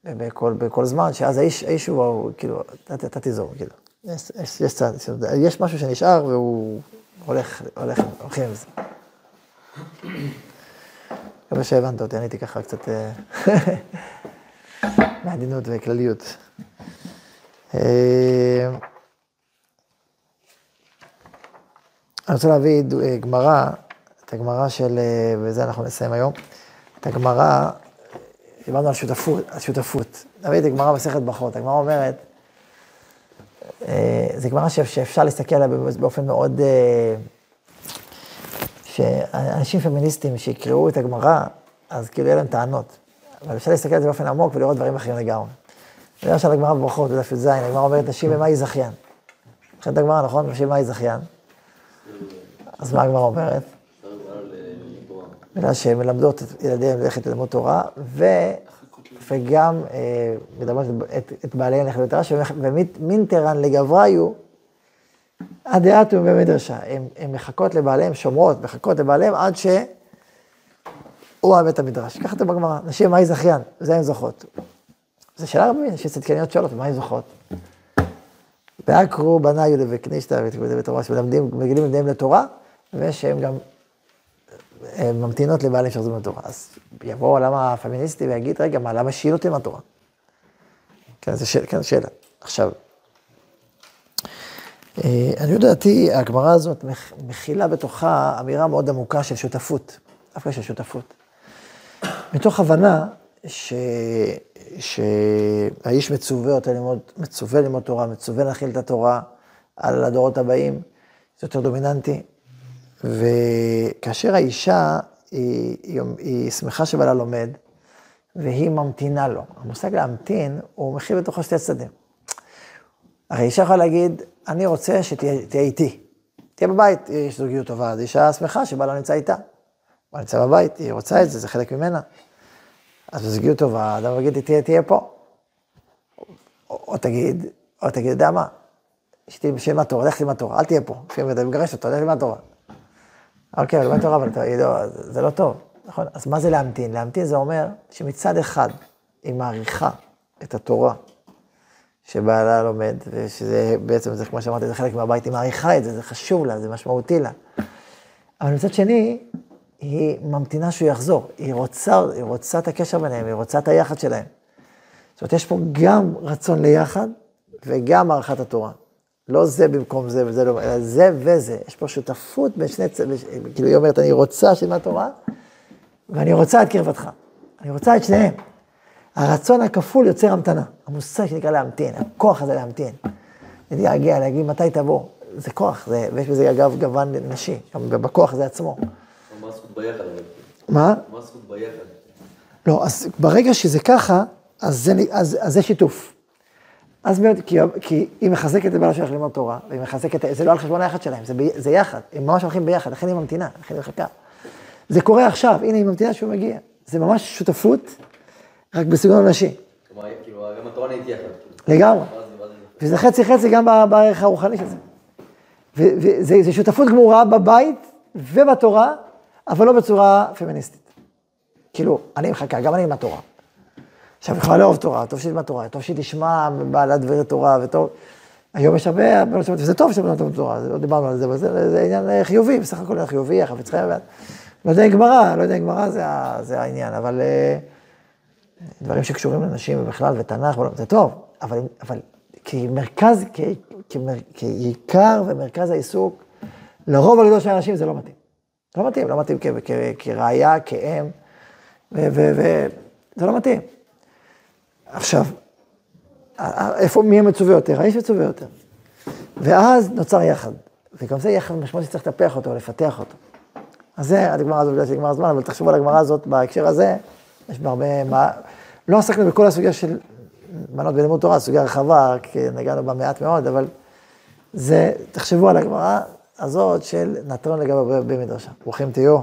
[0.04, 3.72] בכל, בכל זמן, שאז האיש, האיש הוא, כאילו, אתה תיזור, כאילו.
[4.04, 4.92] יש, יש, יש צד,
[5.38, 6.82] יש משהו שנשאר והוא
[7.26, 8.66] הולך, הולך, הולכים עם זה.
[11.48, 13.12] מקווה שהבנת אותי, עניתי ככה קצת אה,
[15.26, 16.38] מעדינות וכלליות.
[17.76, 18.70] אה,
[22.28, 23.70] אני רוצה להביא אה, גמרא,
[24.26, 25.00] את הגמרא של,
[25.42, 26.34] וזה אנחנו נסיים היום,
[27.00, 27.70] את הגמרא,
[28.66, 30.26] דיברנו על שותפות, על שותפות.
[30.44, 32.16] נביא את הגמרא מסכת ברכות, הגמרא אומרת,
[34.38, 35.68] זו גמרא שאפשר להסתכל עליה
[36.00, 36.62] באופן מאוד...
[38.98, 41.46] שאנשים פמיניסטים שיקראו את הגמרא,
[41.90, 42.98] אז כאילו יהיה להם טענות.
[43.46, 45.50] אבל אפשר להסתכל על זה באופן עמוק ולראות דברים אחרים לגמרי.
[46.24, 48.92] למשל הגמרא בברכות, בדף י"ז, הגמרא אומרת נשים במאי זכיין.
[49.82, 50.50] את הגמרא, נכון?
[50.50, 51.20] נשים במאי זכיין.
[52.80, 53.64] אז מה הגמרא אומרת?
[55.56, 58.26] בגלל שהן מלמדות את ילדיהן ללכת ללמוד תורה, ו...
[59.30, 60.86] וגם אה, מדברות
[61.18, 62.22] את, את בעליהן ללכת לתורה,
[63.00, 64.32] ומינטרן לגבריו,
[65.66, 66.78] הדעתו במדרשה,
[67.16, 72.18] הן מחכות לבעליהם, שומרות, מחכות לבעליהם עד שהוא הבית המדרש.
[72.18, 74.46] ככה אתם בגמרא, נשים מהי זכיין, זה הן זוכות.
[75.38, 77.24] זו שאלה רבה, נשים צדקניות שואלות, מה הן זוכות?
[78.88, 82.46] ועקרו בניו לבקנישתא בתורה, שמלמדים, מגילים ילדיהם לתורה,
[82.94, 83.54] ושהם גם
[85.00, 86.42] ממתינות לבעלים שיחזרו לתורה.
[86.44, 86.70] אז
[87.04, 89.80] יבוא העולם הפמיניסטי ויגיד, רגע, מה, למה שיעילו אותי מהתורה?
[91.22, 91.46] כן, זו
[91.82, 92.08] שאלה.
[92.42, 92.72] עכשיו,
[95.04, 96.86] אה, אני לדעתי, הגמרא הזאת
[97.28, 100.00] מכילה בתוכה אמירה מאוד עמוקה של שותפות,
[100.34, 101.14] דווקא של שותפות.
[102.34, 103.08] מתוך הבנה
[103.46, 103.74] ש...
[104.80, 109.22] שהאיש מצווה אותה ללמוד, מצווה ללמוד תורה, מצווה להכיל את התורה
[109.76, 110.82] על הדורות הבאים,
[111.40, 112.22] זה יותר דומיננטי.
[113.04, 115.00] וכאשר האישה,
[115.32, 117.50] היא, היא, היא שמחה שבעלה לומד,
[118.36, 119.42] והיא ממתינה לו.
[119.58, 122.07] המושג להמתין, הוא מכיל בתוכו שתי צדדים.
[123.30, 126.04] הרי אישה יכולה להגיד, אני רוצה שתהיה איתי.
[126.56, 129.36] תהיה בבית, יש זוגיות טובה, אז אישה שמחה שבעלה נמצא איתה.
[130.10, 132.02] הוא נמצא בבית, היא רוצה את זה, זה חלק ממנה.
[133.12, 135.10] אז בזוגיות טובה, אדם יגיד, תהיה, תהיה פה.
[136.70, 137.46] או, או תגיד,
[137.82, 138.48] או תגיד, יודע מה,
[139.58, 140.96] שיהיה תורה, לך תלמד תורה, אל תהיה פה.
[141.10, 142.38] לפעמים אתה מגרש אותו, לך תלמד תורה.
[143.58, 146.08] אוקיי, ללמד תורה, אבל לא, זה לא טוב, נכון?
[146.14, 146.92] אז מה זה להמתין?
[146.92, 148.70] להמתין זה אומר שמצד אחד
[149.24, 149.90] היא מעריכה
[150.44, 150.94] את התורה
[152.08, 156.04] שבעלה לומד, ושזה בעצם, זה כמו שאמרתי, זה חלק מהבית, היא מעריכה את זה, זה
[156.04, 157.32] חשוב לה, זה משמעותי לה.
[158.42, 159.20] אבל מצד שני,
[159.80, 164.00] היא ממתינה שהוא יחזור, היא רוצה, היא רוצה את הקשר ביניהם, היא רוצה את היחד
[164.00, 164.26] שלהם.
[165.14, 167.08] זאת אומרת, יש פה גם רצון ליחד
[167.66, 168.72] וגם הערכת התורה.
[169.28, 171.58] לא זה במקום זה וזה לא, אלא זה וזה.
[171.68, 173.18] יש פה שותפות בין שני צדדים,
[173.56, 175.10] כאילו היא אומרת, אני רוצה שתלמד תורה,
[176.10, 177.10] ואני רוצה את קרבתך.
[177.62, 178.34] אני רוצה את שניהם.
[179.18, 180.64] הרצון הכפול יוצר המתנה.
[180.88, 182.94] המושג שנקרא להמתין, הכוח הזה להמתין.
[183.72, 185.04] להתגעגע, להגיד מתי תבוא.
[185.38, 188.78] זה כוח, זה, ויש בזה אגב גוון נשי, גם בכוח הזה עצמו.
[189.42, 190.04] מה הזכות ביחד?
[190.70, 190.94] מה?
[191.12, 191.86] מה הזכות ביחד?
[192.68, 194.24] לא, אז ברגע שזה ככה,
[194.62, 196.14] אז זה, אז, אז זה שיתוף.
[197.04, 200.52] אז באמת, כי, כי היא מחזקת את בעלה שלך ללמוד תורה, והיא מחזקת, זה לא
[200.52, 203.50] על חשבון היחד שלהם, זה, ב, זה יחד, הם ממש הולכים ביחד, לכן היא ממתינה,
[203.60, 204.06] לכן היא מחכה.
[204.90, 206.58] זה קורה עכשיו, הנה היא ממתינה שהוא מגיע.
[206.86, 207.96] זה ממש שותפות,
[208.76, 209.56] רק בסגנון נשי,
[209.94, 211.22] כלומר, כאילו, גם התורה נהייתי יחד.
[211.68, 212.00] לגמרי.
[212.10, 212.54] זה- מה זה-
[212.86, 214.76] וזה חצי חצי גם בערך הרוחני של זה.
[215.78, 218.94] וזה זה שותפות גמורה בבית ובתורה,
[219.48, 220.82] אבל לא בצורה פמיניסטית.
[221.74, 223.18] כאילו, אני מחכה, גם אני עם התורה.
[224.20, 227.90] עכשיו, היא יכולה לאהוב תורה, טוב שתלמד תורה, טוב שהיא תשמע בעלת דברי תורה, וטוב...
[228.54, 231.38] היום יש הרבה בנות שבנות, וזה טוב שבנות לומדות תורה, לא דיברנו על זה, אבל
[231.38, 233.90] זה, זה עניין אה, חיובי, בסך הכל חיובי, החפץ חיים,
[234.66, 235.90] לא יודע אם גמרא, לא יודע אם גמרא
[236.42, 237.58] זה העניין, אבל אה,
[238.82, 242.00] דברים שקשורים לנשים ובכלל, ותנ"ך, זה טוב, אבל, אבל
[242.46, 243.26] כמרכז,
[244.34, 246.24] כעיקר ומרכז העיסוק,
[246.88, 248.16] לרוב הגדול של האנשים זה לא מתאים.
[248.78, 249.48] לא מתאים, לא מתאים כ,
[250.00, 251.06] כראיה, כאם,
[251.92, 252.68] וזה
[253.18, 253.62] לא מתאים.
[254.86, 255.26] עכשיו,
[256.78, 257.82] איפה, מי המצווה יותר?
[257.82, 258.46] האיש מצווה יותר.
[259.38, 260.52] ואז נוצר יחד.
[261.02, 263.16] וגם זה יחד משמעות שצריך לטפח אותו, לפתח אותו.
[263.98, 266.96] אז זה, הגמרא הזאת, בגלל שנגמר הזמן, אבל תחשבו על הגמרא הזאת בהקשר הזה,
[267.50, 268.32] יש בה הרבה, מה,
[268.88, 269.98] לא עסקנו בכל הסוגיה של
[270.76, 273.66] בנות בלימוד תורה, סוגיה רחבה, כי נגענו בה מעט מאוד, אבל
[274.54, 276.00] זה, תחשבו על הגמרא
[276.40, 278.52] הזאת של נתון לגבי במדרשה.
[278.64, 279.20] ברוכים תהיו.